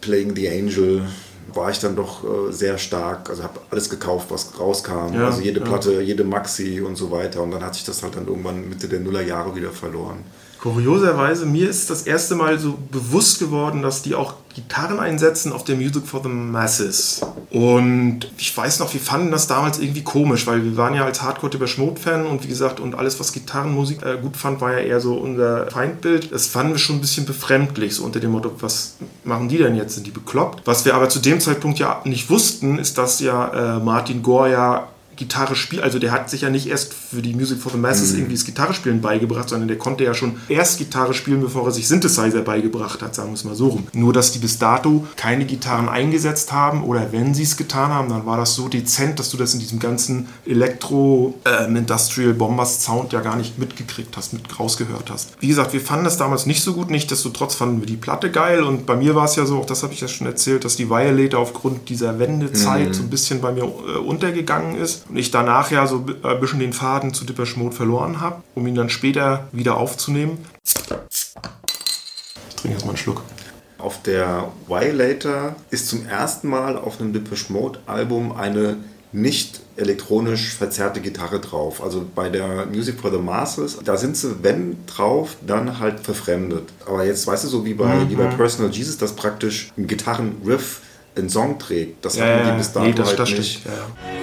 Playing 0.00 0.34
the 0.34 0.48
Angel 0.48 1.02
war 1.52 1.70
ich 1.70 1.78
dann 1.78 1.96
doch 1.96 2.24
äh, 2.24 2.52
sehr 2.52 2.78
stark, 2.78 3.30
also 3.30 3.42
habe 3.42 3.60
alles 3.70 3.90
gekauft, 3.90 4.30
was 4.30 4.58
rauskam, 4.58 5.14
Ja, 5.14 5.26
also 5.26 5.40
jede 5.40 5.60
ja. 5.60 5.66
Platte, 5.66 6.00
jede 6.00 6.24
Maxi 6.24 6.80
und 6.80 6.96
so 6.96 7.10
weiter 7.10 7.42
und 7.42 7.50
dann 7.50 7.64
hat 7.64 7.74
sich 7.74 7.84
das 7.84 8.02
halt 8.02 8.16
dann 8.16 8.26
irgendwann 8.26 8.68
Mitte 8.68 8.88
der 8.88 9.00
Nullerjahre 9.00 9.54
wieder 9.54 9.70
verloren. 9.70 10.24
Kurioserweise, 10.62 11.44
mir 11.44 11.68
ist 11.68 11.90
das 11.90 12.02
erste 12.02 12.36
Mal 12.36 12.56
so 12.56 12.78
bewusst 12.92 13.40
geworden, 13.40 13.82
dass 13.82 14.02
die 14.02 14.14
auch 14.14 14.34
Gitarren 14.54 15.00
einsetzen 15.00 15.50
auf 15.50 15.64
der 15.64 15.74
Music 15.74 16.06
for 16.06 16.22
the 16.22 16.28
Masses. 16.28 17.20
Und 17.50 18.30
ich 18.38 18.56
weiß 18.56 18.78
noch, 18.78 18.92
wir 18.94 19.00
fanden 19.00 19.32
das 19.32 19.48
damals 19.48 19.80
irgendwie 19.80 20.04
komisch, 20.04 20.46
weil 20.46 20.62
wir 20.62 20.76
waren 20.76 20.94
ja 20.94 21.04
als 21.04 21.20
hardcore 21.20 21.58
Mode 21.78 22.00
Fan 22.00 22.26
und 22.26 22.44
wie 22.44 22.48
gesagt, 22.48 22.78
und 22.78 22.94
alles, 22.94 23.18
was 23.18 23.32
Gitarrenmusik 23.32 24.04
äh, 24.04 24.18
gut 24.22 24.36
fand, 24.36 24.60
war 24.60 24.70
ja 24.70 24.78
eher 24.78 25.00
so 25.00 25.14
unser 25.14 25.68
Feindbild. 25.68 26.30
Das 26.30 26.46
fanden 26.46 26.74
wir 26.74 26.78
schon 26.78 26.96
ein 26.96 27.00
bisschen 27.00 27.26
befremdlich, 27.26 27.96
so 27.96 28.04
unter 28.04 28.20
dem 28.20 28.30
Motto, 28.30 28.52
was 28.60 28.98
machen 29.24 29.48
die 29.48 29.58
denn 29.58 29.74
jetzt? 29.74 29.96
Sind 29.96 30.06
die 30.06 30.12
bekloppt? 30.12 30.62
Was 30.64 30.84
wir 30.84 30.94
aber 30.94 31.08
zu 31.08 31.18
dem 31.18 31.40
Zeitpunkt 31.40 31.80
ja 31.80 32.00
nicht 32.04 32.30
wussten, 32.30 32.78
ist, 32.78 32.98
dass 32.98 33.18
ja 33.18 33.78
äh, 33.78 33.80
Martin 33.80 34.22
Gore 34.22 34.52
ja 34.52 34.91
Gitarre 35.16 35.54
spielt, 35.54 35.82
also 35.82 35.98
der 35.98 36.10
hat 36.10 36.30
sich 36.30 36.40
ja 36.40 36.50
nicht 36.50 36.66
erst 36.66 36.94
für 36.94 37.20
die 37.20 37.34
Music 37.34 37.60
for 37.60 37.70
the 37.70 37.78
Masses 37.78 38.14
irgendwie 38.14 38.34
das 38.34 38.44
Gitarrespielen 38.44 39.00
beigebracht, 39.00 39.48
sondern 39.48 39.68
der 39.68 39.78
konnte 39.78 40.04
ja 40.04 40.14
schon 40.14 40.36
erst 40.48 40.78
Gitarre 40.78 41.12
spielen, 41.14 41.40
bevor 41.40 41.66
er 41.66 41.70
sich 41.70 41.86
Synthesizer 41.86 42.40
beigebracht 42.40 43.02
hat, 43.02 43.14
sagen 43.14 43.30
wir 43.30 43.34
es 43.34 43.44
mal 43.44 43.54
so 43.54 43.68
rum. 43.68 43.86
Nur, 43.92 44.12
dass 44.12 44.32
die 44.32 44.38
bis 44.38 44.58
dato 44.58 45.06
keine 45.16 45.44
Gitarren 45.44 45.88
eingesetzt 45.88 46.52
haben 46.52 46.82
oder 46.84 47.12
wenn 47.12 47.34
sie 47.34 47.42
es 47.42 47.56
getan 47.56 47.90
haben, 47.90 48.08
dann 48.08 48.24
war 48.26 48.38
das 48.38 48.54
so 48.54 48.68
dezent, 48.68 49.18
dass 49.18 49.30
du 49.30 49.36
das 49.36 49.54
in 49.54 49.60
diesem 49.60 49.78
ganzen 49.78 50.28
Elektro 50.46 51.34
ähm, 51.44 51.76
Industrial 51.76 52.32
Bombers 52.32 52.82
Sound 52.82 53.12
ja 53.12 53.20
gar 53.20 53.36
nicht 53.36 53.58
mitgekriegt 53.58 54.16
hast, 54.16 54.32
mit 54.32 54.58
rausgehört 54.58 55.10
hast. 55.10 55.30
Wie 55.40 55.48
gesagt, 55.48 55.72
wir 55.72 55.80
fanden 55.80 56.04
das 56.04 56.16
damals 56.16 56.46
nicht 56.46 56.62
so 56.62 56.72
gut, 56.72 56.90
nichtsdestotrotz 56.90 57.54
fanden 57.54 57.80
wir 57.80 57.86
die 57.86 57.96
Platte 57.96 58.30
geil 58.30 58.62
und 58.62 58.86
bei 58.86 58.96
mir 58.96 59.14
war 59.14 59.26
es 59.26 59.36
ja 59.36 59.44
so, 59.44 59.58
auch 59.58 59.66
das 59.66 59.82
habe 59.82 59.92
ich 59.92 60.00
ja 60.00 60.08
schon 60.08 60.26
erzählt, 60.26 60.64
dass 60.64 60.76
die 60.76 60.88
Violator 60.88 61.40
aufgrund 61.40 61.88
dieser 61.88 62.18
Wendezeit 62.18 62.94
so 62.94 63.02
ein 63.02 63.10
bisschen 63.10 63.40
bei 63.40 63.52
mir 63.52 63.64
äh, 63.64 63.98
untergegangen 63.98 64.76
ist 64.76 65.01
und 65.08 65.16
ich 65.16 65.30
danach 65.30 65.70
ja 65.70 65.86
so 65.86 66.04
ein 66.22 66.40
bisschen 66.40 66.60
den 66.60 66.72
Faden 66.72 67.14
zu 67.14 67.24
Depeche 67.24 67.58
Mode 67.58 67.74
verloren 67.74 68.20
habe, 68.20 68.42
um 68.54 68.66
ihn 68.66 68.74
dann 68.74 68.90
später 68.90 69.48
wieder 69.52 69.76
aufzunehmen. 69.76 70.38
Ich 72.48 72.56
trinke 72.56 72.74
erstmal 72.74 72.94
einen 72.94 72.96
Schluck. 72.96 73.22
Auf 73.78 74.02
der 74.02 74.52
Violator 74.68 75.56
ist 75.70 75.88
zum 75.88 76.06
ersten 76.06 76.48
Mal 76.48 76.76
auf 76.76 77.00
einem 77.00 77.12
Depeche 77.12 77.52
Mode 77.52 77.80
Album 77.86 78.32
eine 78.32 78.76
nicht 79.12 79.60
elektronisch 79.76 80.54
verzerrte 80.54 81.00
Gitarre 81.00 81.38
drauf. 81.40 81.82
Also 81.82 82.04
bei 82.14 82.28
der 82.28 82.66
Music 82.66 83.00
for 83.00 83.10
the 83.10 83.18
Masses, 83.18 83.78
da 83.84 83.96
sind 83.96 84.16
sie, 84.16 84.42
wenn 84.42 84.78
drauf, 84.86 85.36
dann 85.46 85.78
halt 85.78 86.00
verfremdet. 86.00 86.72
Aber 86.86 87.04
jetzt 87.04 87.26
weißt 87.26 87.44
du, 87.44 87.48
so 87.48 87.64
wie 87.64 87.74
bei, 87.74 88.08
wie 88.08 88.14
bei 88.14 88.26
Personal 88.26 88.72
Jesus, 88.72 88.96
dass 88.98 89.14
praktisch 89.14 89.70
ein 89.76 89.86
Gitarrenriff 89.86 90.80
einen 91.14 91.28
Song 91.28 91.58
trägt. 91.58 92.04
Das 92.04 92.18
hatten 92.18 92.50
die 92.50 92.56
bis 92.56 92.72
dato 92.72 92.86
nee, 92.86 92.94
das, 92.94 93.08
halt 93.08 93.18
das 93.18 93.30
nicht. 93.30 93.60
stimmt. 93.60 93.74
Ja, 93.74 94.21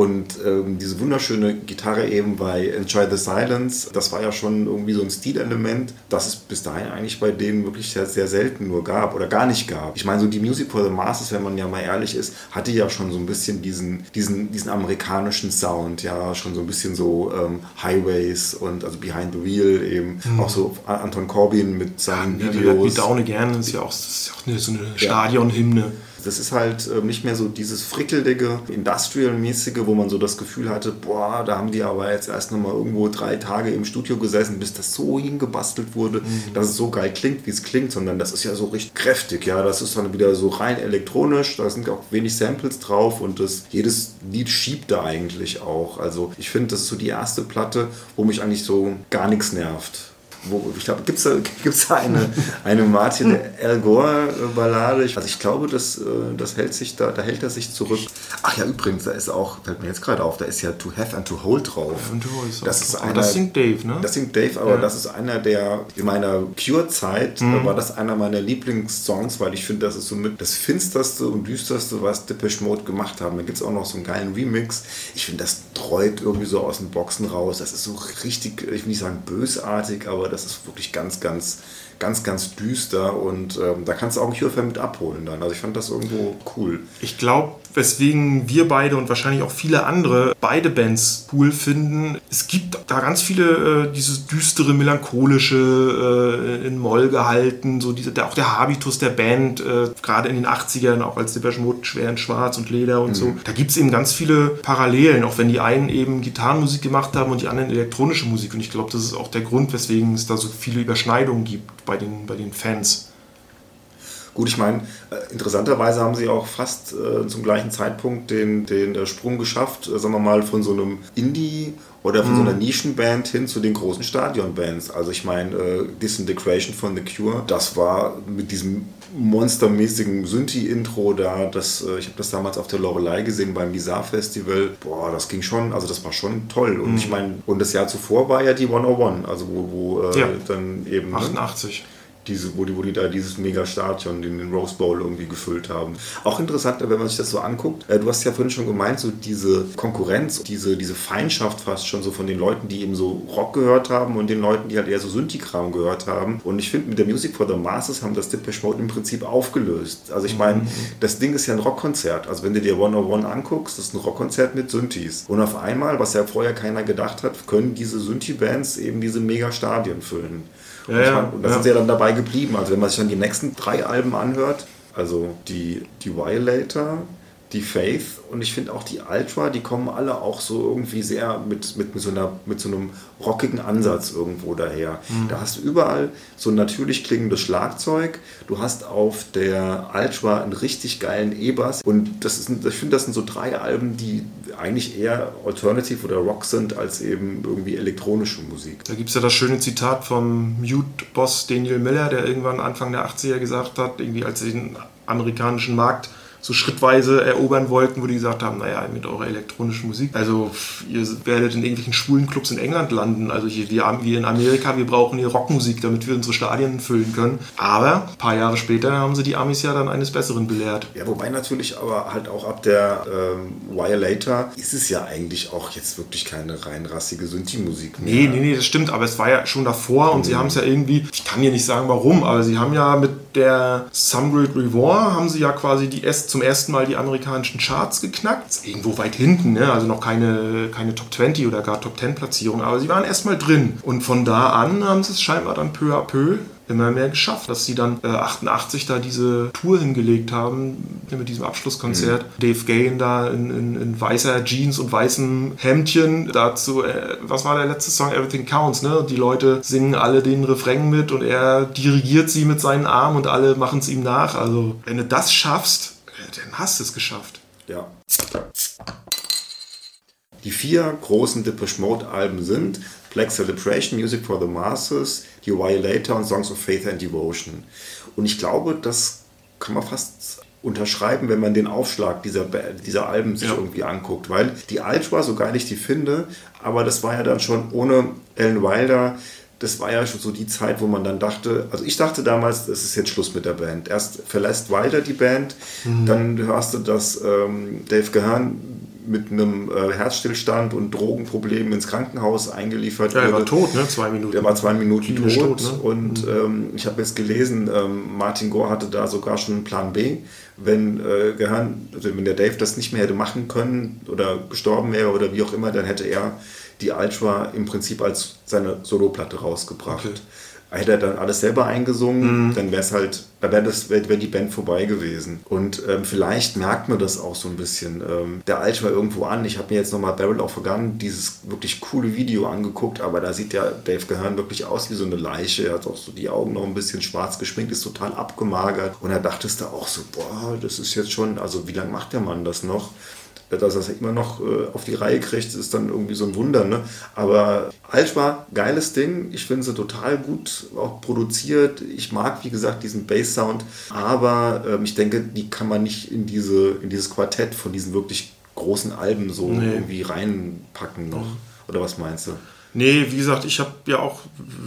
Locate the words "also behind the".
18.84-19.44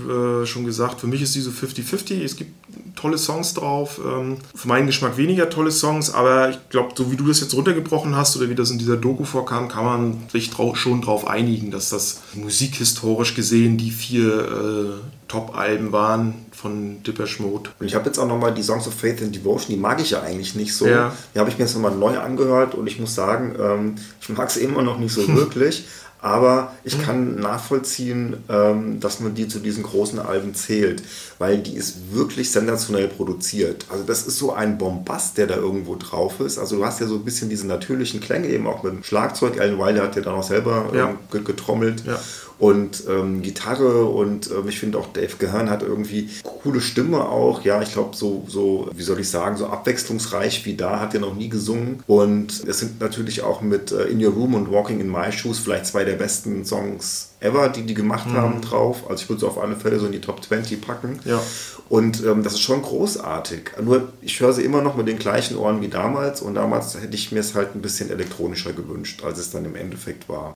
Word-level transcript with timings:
äh, 0.09 0.45
schon 0.45 0.65
gesagt, 0.65 0.99
für 0.99 1.07
mich 1.07 1.21
ist 1.21 1.35
diese 1.35 1.51
50-50. 1.51 2.21
Es 2.23 2.35
gibt 2.35 2.51
tolle 2.95 3.17
Songs 3.17 3.53
drauf. 3.53 3.99
Ähm, 4.05 4.37
für 4.55 4.67
meinen 4.67 4.87
Geschmack 4.87 5.17
weniger 5.17 5.49
tolle 5.49 5.71
Songs, 5.71 6.13
aber 6.13 6.49
ich 6.49 6.57
glaube, 6.69 6.93
so 6.95 7.11
wie 7.11 7.15
du 7.15 7.27
das 7.27 7.39
jetzt 7.39 7.53
runtergebrochen 7.53 8.15
hast 8.15 8.35
oder 8.37 8.49
wie 8.49 8.55
das 8.55 8.71
in 8.71 8.77
dieser 8.77 8.97
Doku 8.97 9.23
vorkam, 9.23 9.69
kann 9.69 9.85
man 9.85 10.17
sich 10.31 10.49
drau 10.49 10.75
schon 10.75 11.01
drauf 11.01 11.27
einigen, 11.27 11.71
dass 11.71 11.89
das 11.89 12.21
musikhistorisch 12.33 13.35
gesehen 13.35 13.77
die 13.77 13.91
vier 13.91 14.27
äh, 14.27 15.27
Top-Alben 15.27 15.91
waren 15.91 16.45
von 16.51 17.01
Depeche 17.03 17.41
Mode. 17.41 17.71
Und 17.79 17.87
ich 17.87 17.95
habe 17.95 18.05
jetzt 18.05 18.19
auch 18.19 18.27
nochmal 18.27 18.53
die 18.53 18.63
Songs 18.63 18.87
of 18.87 18.93
Faith 18.93 19.21
and 19.21 19.35
Devotion, 19.35 19.75
die 19.75 19.81
mag 19.81 19.99
ich 19.99 20.11
ja 20.11 20.21
eigentlich 20.21 20.55
nicht 20.55 20.75
so. 20.75 20.85
Ja. 20.87 21.11
Die 21.33 21.39
habe 21.39 21.49
ich 21.49 21.57
mir 21.57 21.65
jetzt 21.65 21.73
nochmal 21.73 21.95
neu 21.95 22.19
angehört 22.19 22.75
und 22.75 22.87
ich 22.87 22.99
muss 22.99 23.15
sagen, 23.15 23.55
ähm, 23.59 23.95
ich 24.21 24.29
mag 24.29 24.47
es 24.49 24.57
immer 24.57 24.83
noch 24.83 24.99
nicht 24.99 25.13
so 25.13 25.27
wirklich. 25.35 25.85
Aber 26.23 26.71
ich 26.85 27.03
kann 27.03 27.35
nachvollziehen, 27.35 28.37
ähm, 28.47 29.01
dass 29.01 29.19
man 29.19 29.35
die 29.35 29.49
zu 29.49 29.59
diesen 29.59 29.83
großen 29.83 30.19
Alben 30.19 30.55
zählt, 30.55 31.03
weil 31.43 31.57
die 31.57 31.75
ist 31.75 32.13
wirklich 32.13 32.49
sensationell 32.51 33.09
produziert. 33.09 33.85
Also 33.89 34.05
das 34.05 34.25
ist 34.25 34.37
so 34.37 34.53
ein 34.53 34.77
Bombast, 34.77 35.37
der 35.37 35.45
da 35.47 35.55
irgendwo 35.57 35.95
drauf 35.97 36.39
ist. 36.39 36.57
Also 36.57 36.77
du 36.77 36.85
hast 36.85 37.01
ja 37.01 37.07
so 37.07 37.15
ein 37.15 37.25
bisschen 37.25 37.49
diese 37.49 37.67
natürlichen 37.67 38.21
Klänge 38.21 38.47
eben 38.47 38.65
auch 38.65 38.81
mit 38.81 38.93
dem 38.93 39.03
Schlagzeug. 39.03 39.59
Alan 39.59 39.77
Wilder 39.77 40.03
hat 40.03 40.15
ja 40.15 40.21
dann 40.21 40.35
auch 40.35 40.43
selber 40.43 40.89
Ja. 40.95 41.09
ähm, 41.09 41.17
ge- 41.29 41.43
getrommelt. 41.43 42.03
Ja. 42.07 42.17
Und 42.59 43.03
ähm, 43.09 43.41
Gitarre 43.41 44.05
und 44.05 44.49
ähm, 44.51 44.69
ich 44.69 44.79
finde 44.79 44.97
auch 44.99 45.07
Dave 45.11 45.35
Gehörn 45.37 45.69
hat 45.69 45.81
irgendwie 45.81 46.29
coole 46.43 46.79
Stimme 46.79 47.25
auch. 47.27 47.65
Ja, 47.65 47.81
ich 47.81 47.91
glaube, 47.91 48.15
so, 48.15 48.45
so, 48.47 48.89
wie 48.95 49.03
soll 49.03 49.19
ich 49.19 49.29
sagen, 49.29 49.57
so 49.57 49.65
abwechslungsreich 49.67 50.65
wie 50.65 50.75
da 50.77 51.01
hat 51.01 51.13
er 51.13 51.19
noch 51.19 51.35
nie 51.35 51.49
gesungen. 51.49 52.01
Und 52.07 52.63
es 52.65 52.79
sind 52.79 53.01
natürlich 53.01 53.41
auch 53.41 53.59
mit 53.61 53.91
äh, 53.91 54.05
In 54.05 54.23
Your 54.23 54.31
Room 54.33 54.53
und 54.53 54.71
Walking 54.71 55.01
in 55.01 55.11
My 55.11 55.29
Shoes 55.33 55.59
vielleicht 55.59 55.87
zwei 55.87 56.05
der 56.05 56.13
besten 56.15 56.63
Songs 56.63 57.31
ever, 57.43 57.69
die 57.69 57.83
die 57.83 57.93
gemacht 57.93 58.27
haben, 58.29 58.61
drauf. 58.61 59.03
Also 59.09 59.23
ich 59.23 59.29
würde 59.29 59.41
sie 59.41 59.47
auf 59.47 59.57
alle 59.57 59.75
Fälle 59.75 59.99
so 59.99 60.05
in 60.05 60.11
die 60.11 60.21
Top 60.21 60.43
20 60.43 60.81
packen. 60.81 61.19
Ja. 61.25 61.41
Und 61.89 62.23
ähm, 62.23 62.43
das 62.43 62.53
ist 62.53 62.61
schon 62.61 62.81
großartig. 62.81 63.71
Nur 63.81 64.09
ich 64.21 64.39
höre 64.39 64.53
sie 64.53 64.63
immer 64.63 64.81
noch 64.81 64.95
mit 64.95 65.07
den 65.07 65.19
gleichen 65.19 65.57
Ohren 65.57 65.81
wie 65.81 65.89
damals. 65.89 66.41
Und 66.41 66.55
damals 66.55 66.99
hätte 66.99 67.15
ich 67.15 67.31
mir 67.31 67.41
es 67.41 67.53
halt 67.53 67.75
ein 67.75 67.81
bisschen 67.81 68.09
elektronischer 68.09 68.73
gewünscht, 68.73 69.23
als 69.23 69.37
es 69.37 69.51
dann 69.51 69.65
im 69.65 69.75
Endeffekt 69.75 70.29
war. 70.29 70.53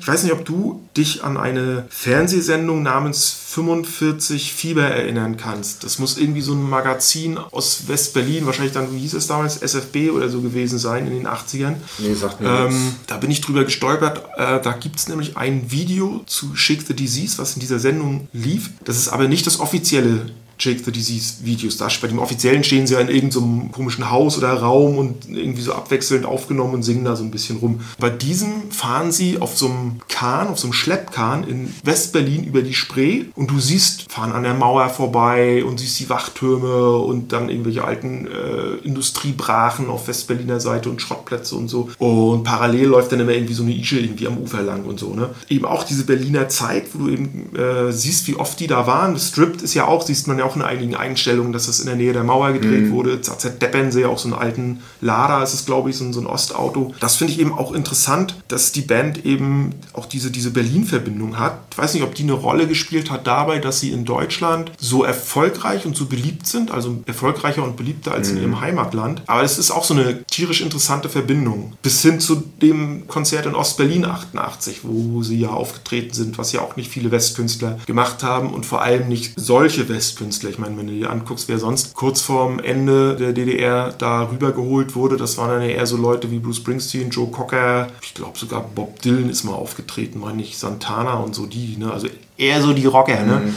Ich 0.00 0.08
weiß 0.08 0.22
nicht, 0.22 0.32
ob 0.32 0.44
du 0.46 0.88
dich 0.96 1.22
an 1.22 1.36
eine 1.36 1.84
Fernsehsendung 1.90 2.82
namens 2.82 3.28
45 3.28 4.52
Fieber 4.54 4.84
erinnern 4.84 5.36
kannst. 5.36 5.84
Das 5.84 5.98
muss 5.98 6.16
irgendwie 6.16 6.40
so 6.40 6.54
ein 6.54 6.68
Magazin 6.68 7.36
aus 7.36 7.88
West-Berlin, 7.88 8.46
wahrscheinlich 8.46 8.72
dann, 8.72 8.94
wie 8.94 9.00
hieß 9.00 9.12
es 9.12 9.26
damals, 9.26 9.58
SFB 9.58 10.10
oder 10.10 10.30
so 10.30 10.40
gewesen 10.40 10.78
sein 10.78 11.06
in 11.06 11.12
den 11.12 11.26
80ern. 11.26 11.74
Nee, 11.98 12.14
sagt 12.14 12.40
mir. 12.40 12.48
Ähm, 12.48 12.94
da 13.06 13.18
bin 13.18 13.30
ich 13.30 13.42
drüber 13.42 13.64
gestolpert. 13.64 14.24
Äh, 14.36 14.62
da 14.62 14.72
gibt 14.72 14.96
es 14.96 15.08
nämlich 15.08 15.36
ein 15.36 15.70
Video 15.70 16.22
zu 16.26 16.56
Shake 16.56 16.86
the 16.86 16.94
Disease, 16.94 17.36
was 17.36 17.54
in 17.54 17.60
dieser 17.60 17.78
Sendung 17.78 18.28
lief. 18.32 18.70
Das 18.84 18.96
ist 18.96 19.08
aber 19.08 19.28
nicht 19.28 19.46
das 19.46 19.60
offizielle 19.60 20.26
Shake 20.62 20.84
the 20.84 20.92
Disease 20.92 21.44
Videos. 21.44 21.76
Da, 21.76 21.88
bei 22.00 22.08
dem 22.08 22.20
offiziellen 22.20 22.62
stehen 22.62 22.86
sie 22.86 22.94
ja 22.94 23.00
in 23.00 23.08
irgendeinem 23.08 23.72
komischen 23.72 24.10
Haus 24.10 24.38
oder 24.38 24.52
Raum 24.52 24.96
und 24.96 25.28
irgendwie 25.28 25.62
so 25.62 25.72
abwechselnd 25.72 26.24
aufgenommen 26.24 26.74
und 26.74 26.82
singen 26.84 27.04
da 27.04 27.16
so 27.16 27.24
ein 27.24 27.32
bisschen 27.32 27.56
rum. 27.56 27.80
Bei 27.98 28.10
diesem 28.10 28.70
fahren 28.70 29.10
sie 29.10 29.40
auf 29.40 29.56
so 29.56 29.66
einem 29.66 30.00
Kahn, 30.08 30.46
auf 30.46 30.60
so 30.60 30.68
einem 30.68 30.72
Schleppkahn 30.72 31.44
in 31.44 31.74
West-Berlin 31.82 32.44
über 32.44 32.62
die 32.62 32.74
Spree 32.74 33.24
und 33.34 33.50
du 33.50 33.58
siehst, 33.58 34.12
fahren 34.12 34.30
an 34.30 34.44
der 34.44 34.54
Mauer 34.54 34.88
vorbei 34.88 35.64
und 35.64 35.80
siehst 35.80 35.98
die 35.98 36.08
Wachtürme 36.08 36.96
und 36.96 37.32
dann 37.32 37.48
irgendwelche 37.48 37.82
alten 37.82 38.28
äh, 38.28 38.86
Industriebrachen 38.86 39.88
auf 39.88 40.06
Westberliner 40.06 40.60
Seite 40.60 40.90
und 40.90 41.02
Schrottplätze 41.02 41.56
und 41.56 41.68
so. 41.68 41.90
Und 41.98 42.44
parallel 42.44 42.86
läuft 42.86 43.10
dann 43.10 43.20
immer 43.20 43.32
irgendwie 43.32 43.54
so 43.54 43.64
eine 43.64 43.74
Ische 43.74 43.98
irgendwie 43.98 44.28
am 44.28 44.38
Ufer 44.38 44.62
lang 44.62 44.84
und 44.84 45.00
so. 45.00 45.12
Ne? 45.12 45.30
Eben 45.48 45.64
auch 45.64 45.82
diese 45.82 46.04
Berliner 46.04 46.48
Zeit, 46.48 46.84
wo 46.92 47.06
du 47.06 47.10
eben 47.10 47.56
äh, 47.56 47.92
siehst, 47.92 48.28
wie 48.28 48.36
oft 48.36 48.60
die 48.60 48.68
da 48.68 48.86
waren. 48.86 49.18
Stripped 49.18 49.62
ist 49.62 49.74
ja 49.74 49.86
auch, 49.86 50.02
siehst 50.02 50.28
man 50.28 50.38
ja 50.38 50.44
auch 50.44 50.51
in 50.56 50.62
einigen 50.62 50.94
Einstellungen, 50.94 51.52
dass 51.52 51.66
das 51.66 51.80
in 51.80 51.86
der 51.86 51.96
Nähe 51.96 52.12
der 52.12 52.24
Mauer 52.24 52.52
gedreht 52.52 52.90
wurde. 52.90 53.20
ZZ 53.20 53.58
Deppensee, 53.58 54.04
auch 54.04 54.18
so 54.18 54.28
einen 54.28 54.38
alten 54.38 54.80
Lada 55.00 55.42
ist 55.42 55.54
es, 55.54 55.66
glaube 55.66 55.90
ich, 55.90 55.96
so 55.96 56.04
ein, 56.04 56.12
so 56.12 56.20
ein 56.20 56.26
Ostauto. 56.26 56.94
Das 57.00 57.16
finde 57.16 57.32
ich 57.32 57.40
eben 57.40 57.52
auch 57.52 57.72
interessant, 57.72 58.36
dass 58.48 58.72
die 58.72 58.82
Band 58.82 59.24
eben 59.24 59.74
auch 59.92 60.06
diese, 60.06 60.30
diese 60.30 60.50
Berlin-Verbindung 60.50 61.38
hat. 61.38 61.58
Ich 61.70 61.78
weiß 61.78 61.94
nicht, 61.94 62.02
ob 62.02 62.14
die 62.14 62.22
eine 62.22 62.32
Rolle 62.32 62.66
gespielt 62.66 63.10
hat 63.10 63.26
dabei, 63.26 63.58
dass 63.58 63.80
sie 63.80 63.90
in 63.90 64.04
Deutschland 64.04 64.72
so 64.78 65.04
erfolgreich 65.04 65.86
und 65.86 65.96
so 65.96 66.06
beliebt 66.06 66.46
sind, 66.46 66.70
also 66.70 67.02
erfolgreicher 67.06 67.64
und 67.64 67.76
beliebter 67.76 68.12
als 68.12 68.30
in 68.30 68.38
ihrem 68.38 68.60
Heimatland. 68.60 69.22
Aber 69.26 69.42
es 69.42 69.58
ist 69.58 69.70
auch 69.70 69.84
so 69.84 69.94
eine 69.94 70.24
tierisch 70.24 70.60
interessante 70.60 71.08
Verbindung. 71.08 71.72
Bis 71.82 72.02
hin 72.02 72.20
zu 72.20 72.42
dem 72.60 73.06
Konzert 73.08 73.46
in 73.46 73.54
Ostberlin 73.54 74.04
88, 74.04 74.80
wo 74.82 75.22
sie 75.22 75.38
ja 75.38 75.50
aufgetreten 75.50 76.12
sind, 76.12 76.38
was 76.38 76.52
ja 76.52 76.60
auch 76.60 76.76
nicht 76.76 76.90
viele 76.90 77.10
Westkünstler 77.10 77.78
gemacht 77.86 78.22
haben 78.22 78.52
und 78.52 78.66
vor 78.66 78.82
allem 78.82 79.08
nicht 79.08 79.32
solche 79.36 79.88
Westkünstler. 79.88 80.41
Ich 80.50 80.58
meine, 80.58 80.76
wenn 80.76 80.86
du 80.86 80.92
dir 80.92 81.10
anguckst, 81.10 81.48
wer 81.48 81.58
sonst 81.58 81.94
kurz 81.94 82.22
vorm 82.22 82.58
Ende 82.58 83.16
der 83.16 83.32
DDR 83.32 83.92
da 83.96 84.30
rübergeholt 84.30 84.94
wurde, 84.94 85.16
das 85.16 85.38
waren 85.38 85.50
dann 85.50 85.62
eher 85.62 85.86
so 85.86 85.96
Leute 85.96 86.30
wie 86.30 86.38
Bruce 86.38 86.56
Springsteen, 86.56 87.10
Joe 87.10 87.28
Cocker, 87.30 87.88
ich 88.02 88.14
glaube 88.14 88.38
sogar 88.38 88.62
Bob 88.62 89.00
Dylan 89.02 89.28
ist 89.28 89.44
mal 89.44 89.54
aufgetreten, 89.54 90.20
meine 90.20 90.42
ich, 90.42 90.58
Santana 90.58 91.14
und 91.14 91.34
so 91.34 91.46
die, 91.46 91.76
ne? 91.76 91.92
also 91.92 92.08
eher 92.36 92.62
so 92.62 92.72
die 92.72 92.86
Rocker, 92.86 93.22
ne? 93.24 93.54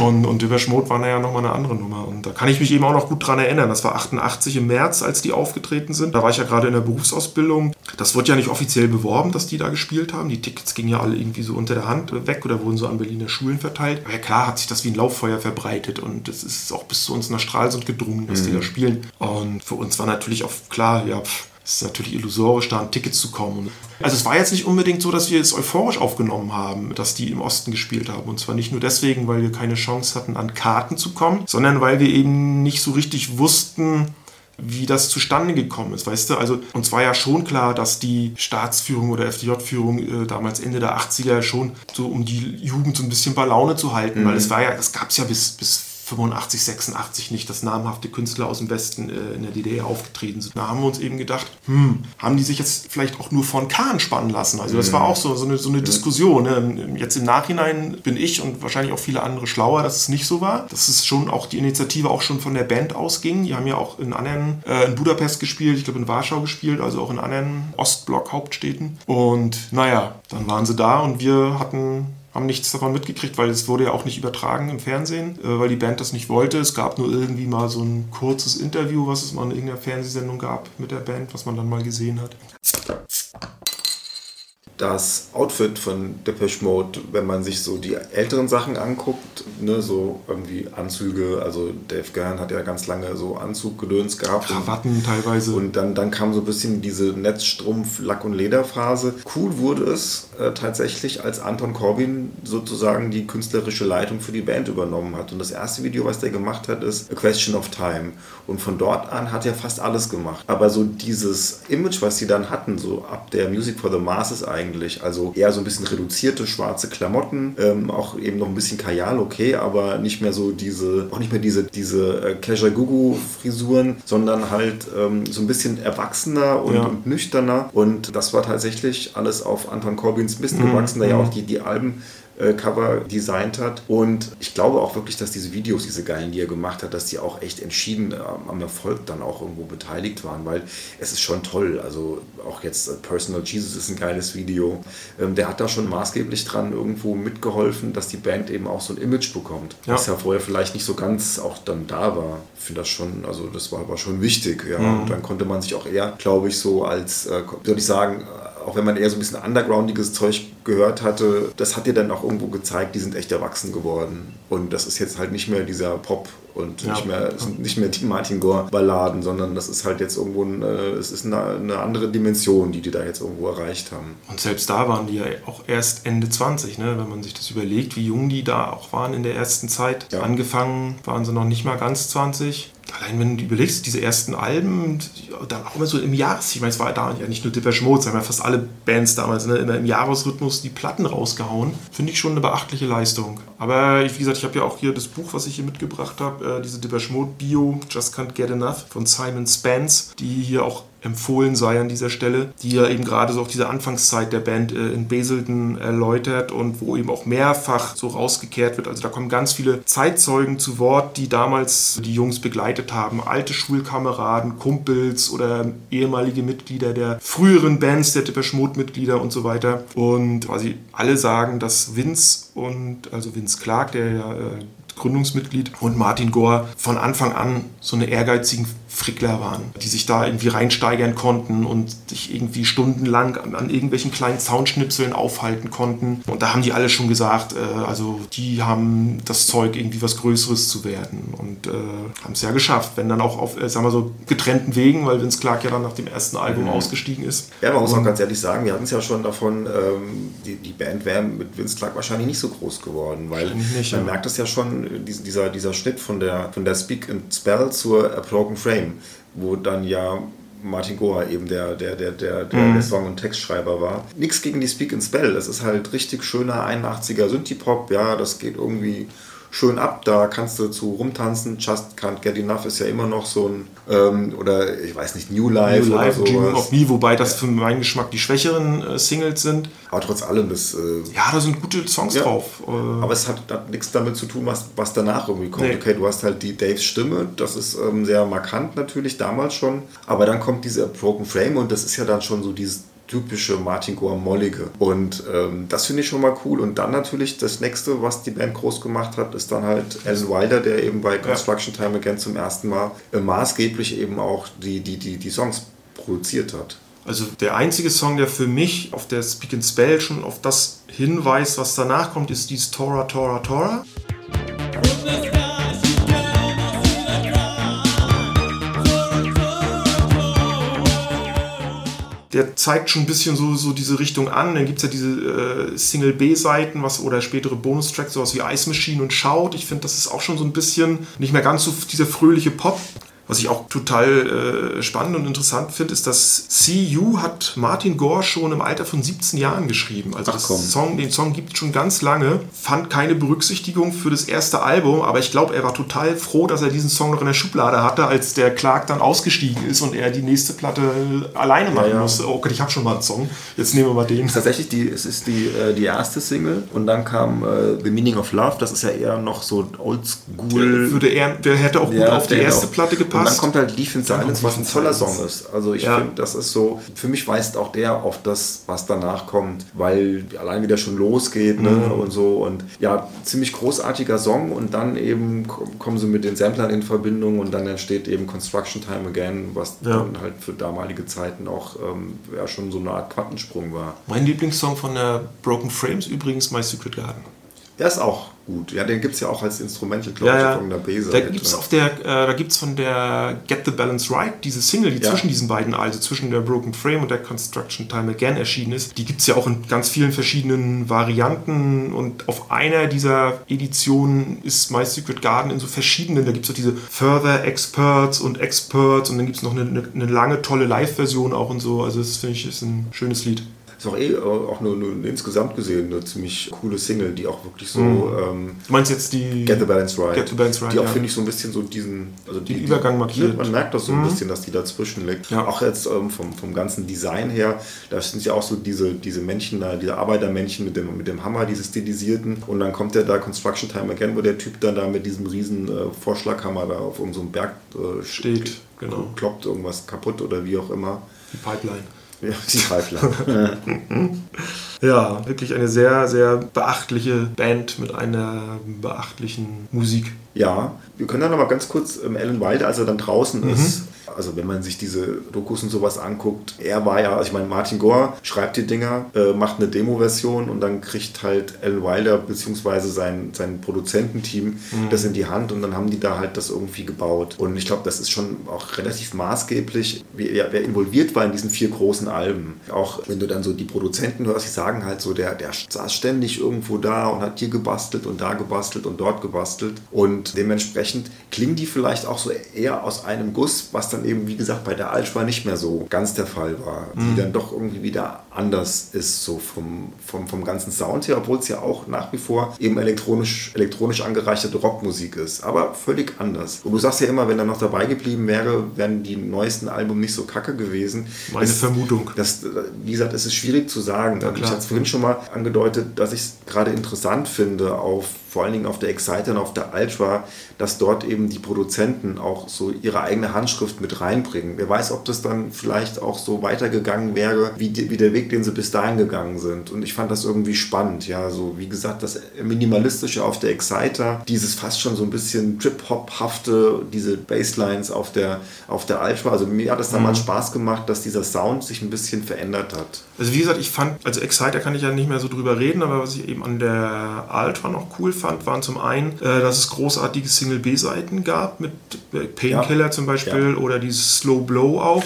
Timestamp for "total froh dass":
345.74-346.62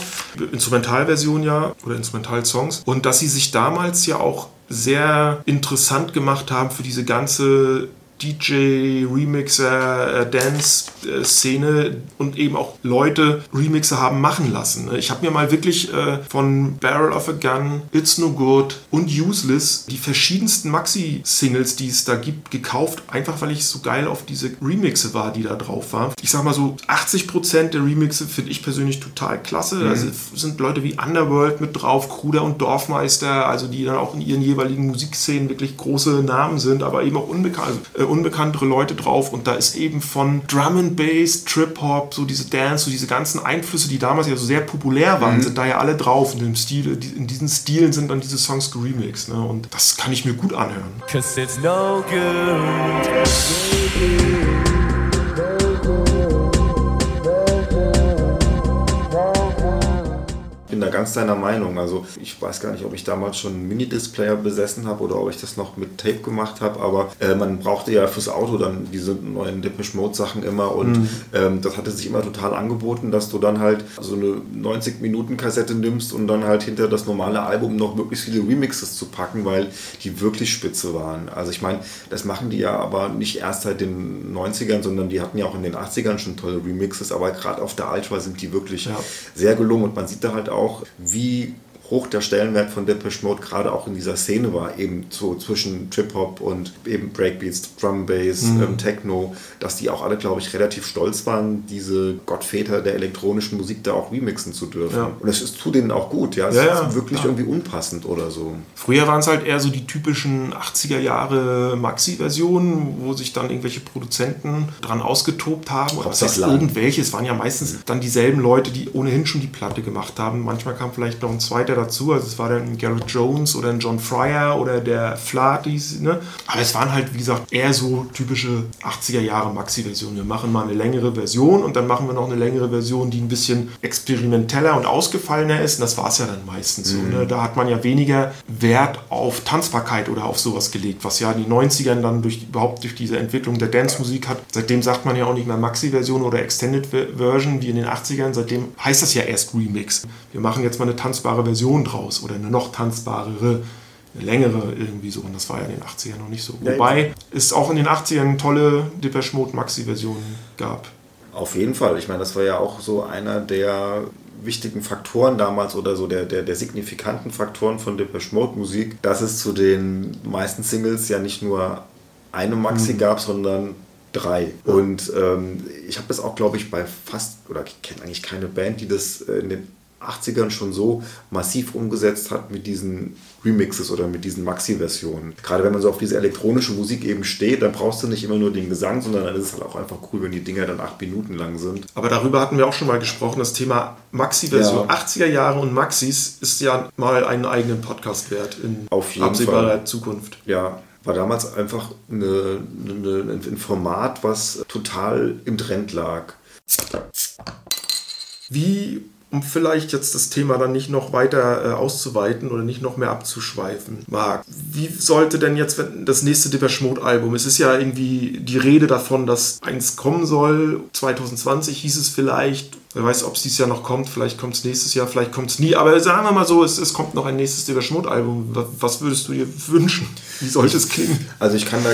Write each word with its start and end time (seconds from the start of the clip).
Instrumentalversion 0.53 1.43
ja 1.43 1.73
oder 1.85 1.97
Instrumentalsongs. 1.97 2.83
Und 2.85 3.07
dass 3.07 3.19
sie 3.21 3.29
sich 3.29 3.51
damals 3.51 4.07
ja 4.07 4.19
auch 4.19 4.49
sehr 4.69 5.43
interessant 5.45 6.13
gemacht 6.15 6.51
haben 6.51 6.71
für 6.71 6.83
diese 6.83 7.05
ganze 7.05 7.89
DJ, 8.23 9.07
Remixer, 9.07 10.21
äh, 10.21 10.31
Dance-Szene 10.31 11.97
und 12.19 12.39
eben 12.39 12.57
auch 12.57 12.77
Leute 12.83 13.43
Remixer 13.53 14.01
haben 14.01 14.21
machen 14.21 14.53
lassen. 14.53 14.87
ne? 14.87 14.99
Ich 14.99 15.11
habe 15.11 15.25
mir 15.25 15.31
mal 15.31 15.51
wirklich 15.51 15.93
äh, 15.93 16.19
von 16.29 16.79
Barrel 16.79 17.13
of 17.13 17.29
a 17.29 17.33
Gun, 17.33 17.83
It's 17.93 18.19
No 18.19 18.31
Good 18.31 18.81
und 18.91 19.11
Useless 19.11 19.87
die 19.87 19.99
verschiedensten 19.99 20.71
Maxi-Singles, 20.71 21.77
die 21.77 21.89
es 21.89 22.05
da 22.05 22.15
gibt, 22.17 22.51
gekauft, 22.51 23.03
einfach 23.09 23.41
weil 23.41 23.51
ich 23.51 23.67
so 23.67 23.81
geil 23.81 24.07
auf 24.07 24.25
diese 24.25 24.53
Remixe 24.63 25.13
war, 25.15 25.33
die 25.33 25.43
da 25.43 25.55
drauf 25.55 25.93
waren. 25.93 26.13
Ich 26.23 26.31
sag 26.31 26.45
mal 26.45 26.55
so, 26.55 26.77
80% 26.89 27.71
der 27.71 27.85
Remixe 27.85 28.27
finde 28.27 28.51
ich 28.51 28.63
persönlich 28.63 29.01
total 29.01 29.43
klasse. 29.43 29.89
Also 29.89 30.07
sind 30.35 30.61
Leute 30.61 30.83
wie 30.83 30.95
Underworld 30.95 31.61
mit 31.61 31.81
drauf, 31.81 32.09
Kruder 32.09 32.43
und 32.43 32.61
Dorfmeister, 32.61 33.47
also 33.49 33.67
die 33.67 33.85
dann 33.85 33.97
auch 33.97 34.15
in 34.15 34.21
ihren 34.21 34.43
jeweiligen 34.43 34.87
Musikszenen 34.87 35.49
wirklich 35.49 35.77
große 35.77 36.23
Namen 36.23 36.59
sind, 36.59 36.83
aber 36.83 37.03
eben 37.03 37.17
auch 37.17 37.29
unbekannt, 37.29 37.81
äh, 38.05 38.07
unbekanntere 38.07 38.65
Leute 38.65 38.95
drauf. 38.95 39.33
Und 39.33 39.47
da 39.47 39.55
ist 39.55 39.77
eben 39.77 40.01
von 40.01 40.43
Drum 40.47 40.79
and 40.79 40.97
Bass, 40.97 41.45
Trip 41.45 41.81
Hop, 41.81 42.15
so 42.15 42.25
diese 42.25 42.47
Dance, 42.47 42.85
so 42.85 42.91
diese 42.91 43.07
ganzen 43.07 43.45
Einflüsse, 43.45 43.89
die 43.89 43.99
damals 43.99 44.29
ja 44.29 44.37
so 44.37 44.45
sehr 44.45 44.61
populär 44.61 45.21
waren, 45.21 45.41
sind 45.43 45.59
da 45.59 45.67
ja 45.67 45.79
alle 45.79 45.97
drauf. 45.97 46.35
Und 46.35 46.43
im 46.43 46.55
Stil, 46.57 46.99
in 47.17 47.27
diesen 47.27 47.49
Stilen 47.49 47.93
sind 47.93 48.11
dann 48.11 48.21
diese 48.21 48.39
Songs 48.39 48.71
geremixed. 48.71 49.29
Ne? 49.29 49.35
Und 49.35 49.69
das 49.73 49.97
kann 49.97 50.13
ich 50.13 50.25
mir 50.25 50.35
gut 50.35 50.53
anhören. 50.55 51.03
Cause 51.11 51.41
it's 51.41 51.59
no 51.59 52.05
good. 52.09 53.35
Bin 60.75 60.81
da 60.81 60.89
ganz 60.89 61.13
deiner 61.13 61.37
Meinung. 61.37 61.79
Also 61.79 62.05
ich 62.21 62.41
weiß 62.43 62.61
gar 62.61 62.73
nicht, 62.73 62.85
ob 62.85 62.93
ich 62.95 63.05
damals 63.05 63.39
schon 63.39 63.53
einen 63.53 63.69
Mini-Displayer 63.69 64.35
besessen 64.35 64.87
habe 64.89 65.05
oder 65.05 65.17
ob 65.21 65.31
ich 65.31 65.41
das 65.41 65.57
noch 65.57 65.77
mit 65.77 65.99
Tape 65.99 66.17
gemacht 66.19 66.61
habe, 66.61 66.81
aber 66.81 67.13
äh, 67.21 67.37
man 67.37 67.61
brauchte 67.61 67.93
ja 67.93 68.09
fürs 68.09 68.29
Auto 68.29 68.59
dann 68.59 68.89
diese 68.93 69.13
neuen 69.15 69.63
Depeche 69.63 69.97
Mode 69.97 70.15
Sachen 70.17 70.43
immer 70.43 70.75
und 70.75 71.09
ähm, 71.33 71.61
das 71.63 71.77
hatte 71.77 71.93
sich 71.93 72.07
immer 72.09 72.23
total 72.23 72.55
angeboten, 72.55 73.13
dass 73.13 73.31
du 73.31 73.39
dann 73.39 73.61
halt 73.61 73.85
so 74.01 74.17
eine 74.17 74.37
90 74.53 75.01
Minuten 75.01 75.37
Kassette 75.37 75.75
nimmst 75.77 76.13
und 76.13 76.27
dann 76.27 76.43
halt 76.45 76.65
hinter 76.65 76.89
das 76.89 77.07
normale 77.07 77.41
Album 77.43 77.77
noch 77.77 77.95
möglichst 77.95 78.25
viele 78.25 78.41
Remixes 78.41 78.97
zu 78.97 79.07
packen, 79.07 79.45
weil 79.45 79.69
die 80.03 80.21
wirklich 80.21 80.53
spitze 80.53 80.93
waren. 80.95 81.29
Also 81.29 81.53
ich 81.53 81.63
meine, 81.63 81.79
das 82.11 82.25
machen 82.25 82.51
die 82.51 82.59
ja 82.59 82.77
aber 82.77 83.11
nicht 83.11 83.39
erst 83.39 83.63
seit 83.63 83.81
den 83.81 84.35
90ern, 84.35 84.83
sondern 84.83 85.09
die 85.09 85.21
hatten 85.21 85.39
ja 85.39 85.45
auch 85.45 85.55
in 85.55 85.63
den 85.63 85.77
80ern 85.77 86.19
schon 86.19 86.37
tolle 86.37 86.57
Remixes, 86.57 87.13
aber 87.13 87.31
gerade 87.31 87.63
auf 87.63 87.77
der 87.77 87.93
Ultra 87.93 88.19
sind 88.19 88.43
die 88.43 88.53
wirklich 88.53 88.87
Ja. 88.87 88.97
sehr 89.37 89.55
gelungen 89.55 89.85
und 89.85 89.95
man 89.95 90.09
sieht 90.09 90.25
da 90.25 90.33
halt 90.35 90.49
auch, 90.49 90.64
wie 90.99 91.55
hoch 91.91 92.07
der 92.07 92.23
Stellenwert 92.23 92.71
von 92.71 92.87
Depeche 92.87 93.25
Mode 93.27 93.43
gerade 93.43 93.71
auch 93.73 93.87
in 93.87 93.95
dieser 93.95 94.17
Szene 94.17 94.55
war, 94.55 94.79
eben 94.79 95.05
so 95.11 95.35
zwischen 95.35 95.91
Trip-Hop 95.91 96.41
und 96.41 96.73
eben 96.87 97.11
Breakbeats, 97.11 97.77
Drum 97.81 98.07
Bass, 98.07 98.43
Mhm. 98.43 98.63
ähm, 98.63 98.79
Techno, 98.79 99.37
dass 99.61 99.77
die 99.77 99.91
auch 99.91 100.03
alle, 100.03 100.17
glaube 100.17 100.41
ich, 100.41 100.55
relativ 100.55 100.87
stolz 100.87 101.27
waren, 101.27 101.67
diese 101.67 102.15
Gottväter 102.25 102.81
der 102.81 102.95
elektronischen 102.95 103.59
Musik 103.59 103.85
da 103.85 103.93
auch 103.93 104.11
remixen 104.11 104.53
zu 104.55 104.67
dürfen. 104.67 104.97
Ja. 104.97 105.11
Und 105.21 105.29
es 105.29 105.43
ist 105.43 105.61
tut 105.61 105.75
denen 105.75 105.91
auch 105.91 106.09
gut, 106.09 106.37
ja. 106.37 106.49
Es 106.49 106.57
Ja, 106.57 106.65
ja, 106.65 106.81
ist 106.89 106.95
wirklich 106.95 107.21
klar. 107.21 107.33
irgendwie 107.33 107.51
unpassend 107.53 108.07
oder 108.07 108.31
so. 108.31 108.55
Früher 108.75 109.07
waren 109.07 109.21
es 109.21 109.27
halt 109.27 109.45
eher 109.47 109.61
so 109.61 109.69
die 109.69 109.87
typischen 109.87 110.55
80er 110.55 110.99
Jahre 110.99 111.77
Maxi-Versionen, 111.77 112.97
wo 113.01 113.13
sich 113.13 113.33
dann 113.33 113.51
irgendwelche 113.51 113.81
Produzenten 113.81 114.69
dran 114.81 115.03
ausgetobt 115.03 115.71
haben. 115.71 115.97
Oder 115.99 116.11
was 116.11 116.23
heißt 116.23 116.39
irgendwelche? 116.39 117.01
Es 117.03 117.13
waren 117.13 117.25
ja 117.25 117.35
meistens 117.35 117.77
dann 117.85 118.01
dieselben 118.01 118.41
Leute, 118.41 118.71
die 118.71 118.89
ohnehin 118.93 119.27
schon 119.27 119.41
die 119.41 119.47
Platte 119.47 119.83
gemacht 119.83 120.19
haben. 120.19 120.41
Manchmal 120.45 120.75
kam 120.75 120.93
vielleicht 120.93 121.23
noch 121.23 121.31
ein 121.31 121.41
zweiter 121.41 121.75
dazu. 121.85 122.13
Also 122.13 122.27
es 122.27 122.39
war 122.39 122.49
dann 122.49 122.63
ein 122.63 122.79
Garrett 122.79 123.05
Jones 123.11 123.55
oder 123.57 123.71
ein 123.71 123.79
John 123.81 123.99
Fryer 123.99 124.59
oder 124.61 124.81
der 124.81 125.17
Flaties. 125.17 126.01
Ne? 126.01 126.21
Aber 126.47 126.61
es 126.61 126.75
waren 126.75 126.93
halt, 126.93 127.13
wie 127.15 127.19
gesagt, 127.19 127.53
eher 127.53 127.73
so 127.73 128.07
typische 128.13 128.65
80er 128.83 129.21
Jahre 129.21 129.53
Maxi-Versionen. 129.53 130.17
Wir 130.17 130.25
machen 130.25 130.53
mal 130.53 130.65
eine 130.65 130.75
längere 130.75 131.15
Version 131.15 131.63
und 131.63 131.77
dann 131.77 131.87
machen 131.87 132.07
wir 132.07 132.15
noch 132.15 132.27
eine 132.27 132.37
längere 132.37 132.69
Version, 132.69 133.11
die 133.11 133.21
ein 133.21 133.29
bisschen 133.29 133.69
experimenteller 133.83 134.77
und 134.77 134.87
ausgefallener 134.87 135.61
ist. 135.61 135.77
Und 135.77 135.83
das 135.83 135.97
war 135.97 136.09
es 136.09 136.19
ja 136.19 136.27
dann 136.27 136.45
meistens 136.47 136.89
so. 136.91 136.99
Ne? 136.99 137.27
Da 137.27 137.43
hat 137.43 137.57
man 137.57 137.69
ja 137.69 137.83
weniger 137.85 138.33
Wert 138.49 138.99
auf 139.11 139.41
Tanzbarkeit 139.41 140.09
oder 140.09 140.25
auf 140.25 140.39
sowas 140.39 140.71
gelegt, 140.71 141.05
was 141.05 141.21
ja 141.21 141.33
in 141.33 141.45
den 141.45 141.53
90ern 141.53 142.01
dann 142.01 142.23
durch, 142.23 142.43
überhaupt 142.43 142.83
durch 142.83 142.95
diese 142.95 143.19
Entwicklung 143.19 143.59
der 143.59 143.69
Dance-Musik 143.69 144.29
hat. 144.29 144.39
Seitdem 144.53 144.83
sagt 144.83 145.05
man 145.07 145.17
ja 145.17 145.27
auch 145.27 145.35
nicht 145.35 145.47
mehr 145.47 145.57
Maxi-Version 145.57 146.23
oder 146.23 146.41
Extended 146.43 146.87
Ver- 146.87 147.07
Version 147.17 147.61
wie 147.63 147.71
in 147.71 147.77
den 147.77 147.87
80ern. 147.87 148.33
Seitdem 148.35 148.69
heißt 148.83 149.03
das 149.03 149.15
ja 149.15 149.23
erst 149.23 149.55
Remix. 149.55 150.07
Wir 150.33 150.41
machen 150.41 150.63
jetzt 150.63 150.79
mal 150.79 150.85
eine 150.87 150.97
tanzbare 150.97 151.45
Version 151.45 151.64
draus 151.85 152.23
oder 152.23 152.35
eine 152.35 152.49
noch 152.49 152.73
tanzbarere. 152.73 153.63
Eine 154.15 154.25
längere 154.25 154.73
irgendwie 154.79 155.11
so. 155.11 155.21
Und 155.21 155.35
das 155.35 155.49
war 155.49 155.59
ja 155.59 155.65
in 155.67 155.73
den 155.73 155.83
80ern 155.83 156.19
noch 156.19 156.29
nicht 156.29 156.45
so. 156.45 156.55
Wobei 156.61 157.13
es 157.33 157.53
auch 157.53 157.71
in 157.71 157.77
den 157.77 157.87
80ern 157.87 158.39
tolle 158.39 158.91
Depeche 159.03 159.37
Mode 159.37 159.57
Maxi-Versionen 159.57 160.37
gab. 160.57 160.87
Auf 161.33 161.57
jeden 161.57 161.75
Fall. 161.75 161.99
Ich 161.99 162.07
meine, 162.07 162.21
das 162.21 162.37
war 162.37 162.45
ja 162.45 162.59
auch 162.59 162.81
so 162.81 163.03
einer 163.03 163.41
der 163.41 164.05
wichtigen 164.43 164.83
Faktoren 164.83 165.39
damals 165.39 165.75
oder 165.75 165.97
so 165.97 166.07
der, 166.07 166.25
der, 166.25 166.43
der 166.43 166.55
signifikanten 166.55 167.31
Faktoren 167.31 167.79
von 167.79 167.97
Depeche 167.97 168.35
Mode 168.35 168.59
Musik, 168.59 169.01
dass 169.03 169.21
es 169.21 169.41
zu 169.41 169.53
den 169.53 170.17
meisten 170.23 170.63
Singles 170.63 171.09
ja 171.09 171.19
nicht 171.19 171.43
nur 171.43 171.83
eine 172.31 172.57
Maxi 172.57 172.95
gab, 172.95 173.21
sondern 173.21 173.75
drei. 174.13 174.53
Und 174.65 175.13
ähm, 175.17 175.65
ich 175.89 175.97
habe 175.97 176.09
das 176.09 176.21
auch, 176.21 176.35
glaube 176.35 176.57
ich, 176.57 176.71
bei 176.71 176.85
fast, 176.85 177.39
oder 177.49 177.65
ich 177.67 177.83
kenne 177.83 178.03
eigentlich 178.03 178.23
keine 178.23 178.47
Band, 178.47 178.81
die 178.81 178.89
das 178.89 179.23
äh, 179.23 179.39
in 179.39 179.49
den 179.49 179.69
80ern 180.09 180.51
schon 180.51 180.73
so 180.73 181.03
massiv 181.31 181.75
umgesetzt 181.75 182.31
hat 182.31 182.51
mit 182.51 182.67
diesen 182.67 183.17
Remixes 183.45 183.91
oder 183.91 184.07
mit 184.07 184.25
diesen 184.25 184.45
Maxi-Versionen. 184.45 185.35
Gerade 185.43 185.65
wenn 185.65 185.73
man 185.73 185.83
so 185.83 185.91
auf 185.91 185.99
diese 185.99 186.17
elektronische 186.17 186.73
Musik 186.73 187.05
eben 187.05 187.25
steht, 187.25 187.63
dann 187.63 187.73
brauchst 187.73 188.03
du 188.03 188.07
nicht 188.09 188.25
immer 188.25 188.37
nur 188.37 188.53
den 188.53 188.69
Gesang, 188.69 189.03
sondern 189.03 189.25
dann 189.25 189.37
ist 189.37 189.47
es 189.47 189.53
halt 189.53 189.63
auch 189.65 189.77
einfach 189.77 189.97
cool, 190.13 190.23
wenn 190.23 190.33
die 190.33 190.41
Dinger 190.43 190.67
dann 190.67 190.81
acht 190.81 191.01
Minuten 191.01 191.35
lang 191.35 191.59
sind. 191.59 191.87
Aber 191.95 192.09
darüber 192.09 192.41
hatten 192.41 192.57
wir 192.57 192.67
auch 192.67 192.73
schon 192.73 192.89
mal 192.89 192.99
gesprochen. 192.99 193.39
Das 193.39 193.53
Thema 193.53 193.97
Maxi-Version 194.13 194.89
Ja. 194.89 194.95
80er 194.95 195.27
Jahre 195.27 195.61
und 195.61 195.73
Maxis 195.73 196.39
ist 196.41 196.61
ja 196.61 196.89
mal 196.97 197.25
einen 197.25 197.45
eigenen 197.45 197.81
Podcast 197.81 198.31
wert 198.31 198.57
in 198.63 198.87
Auf 198.91 199.15
jeden 199.15 199.27
absehbarer 199.27 199.69
Fall. 199.69 199.85
Zukunft. 199.85 200.39
Ja, 200.47 200.83
war 201.05 201.13
damals 201.15 201.53
einfach 201.55 201.91
eine, 202.11 202.61
eine, 202.89 203.33
ein 203.33 203.57
Format, 203.59 204.25
was 204.25 204.65
total 204.69 205.35
im 205.45 205.59
Trend 205.59 205.93
lag. 205.93 206.33
Wie, 208.49 209.03
um 209.35 209.43
vielleicht 209.43 209.93
jetzt 209.93 210.15
das 210.15 210.31
Thema 210.31 210.59
dann 210.59 210.71
nicht 210.71 210.89
noch 210.89 211.13
weiter 211.13 211.65
äh, 211.65 211.73
auszuweiten 211.73 212.53
oder 212.53 212.63
nicht 212.63 212.81
noch 212.81 212.97
mehr 212.97 213.11
abzuschweifen, 213.11 214.05
Marc, 214.07 214.45
wie 214.47 214.87
sollte 214.87 215.41
denn 215.41 215.57
jetzt 215.57 215.83
das 216.05 216.23
nächste 216.23 216.51
Depeche 216.51 216.85
Mode 216.85 217.03
Album, 217.03 217.35
es 217.35 217.45
ist 217.45 217.59
ja 217.59 217.77
irgendwie 217.77 218.39
die 218.41 218.59
Rede 218.59 218.87
davon, 218.87 219.27
dass 219.27 219.59
eins 219.63 219.97
kommen 219.97 220.25
soll, 220.25 220.83
2020 220.93 221.79
hieß 221.79 221.97
es 221.97 222.09
vielleicht, 222.09 222.77
wer 222.95 223.05
weiß, 223.05 223.25
ob 223.25 223.35
es 223.37 223.43
dieses 223.43 223.59
Jahr 223.59 223.69
noch 223.69 223.83
kommt, 223.83 224.09
vielleicht 224.09 224.39
kommt 224.39 224.55
es 224.55 224.65
nächstes 224.65 224.95
Jahr, 224.95 225.07
vielleicht 225.07 225.33
kommt 225.33 225.51
es 225.51 225.59
nie, 225.59 225.75
aber 225.77 225.99
sagen 226.01 226.25
wir 226.25 226.33
mal 226.33 226.47
so, 226.47 226.63
es, 226.65 226.79
es 226.79 226.93
kommt 226.93 227.15
noch 227.15 227.27
ein 227.27 227.37
nächstes 227.37 227.65
Depeche 227.67 227.93
Mode 227.93 228.09
Album. 228.09 228.55
Wa- 228.55 228.67
Was 228.81 229.01
würdest 229.01 229.29
du 229.29 229.33
dir 229.33 229.47
wünschen? 229.69 230.07
Wie 230.41 230.49
sollte 230.49 230.77
es 230.77 230.89
klingen? 230.89 231.19
Also 231.39 231.57
ich 231.57 231.67
kann 231.67 231.83
da, 231.85 231.91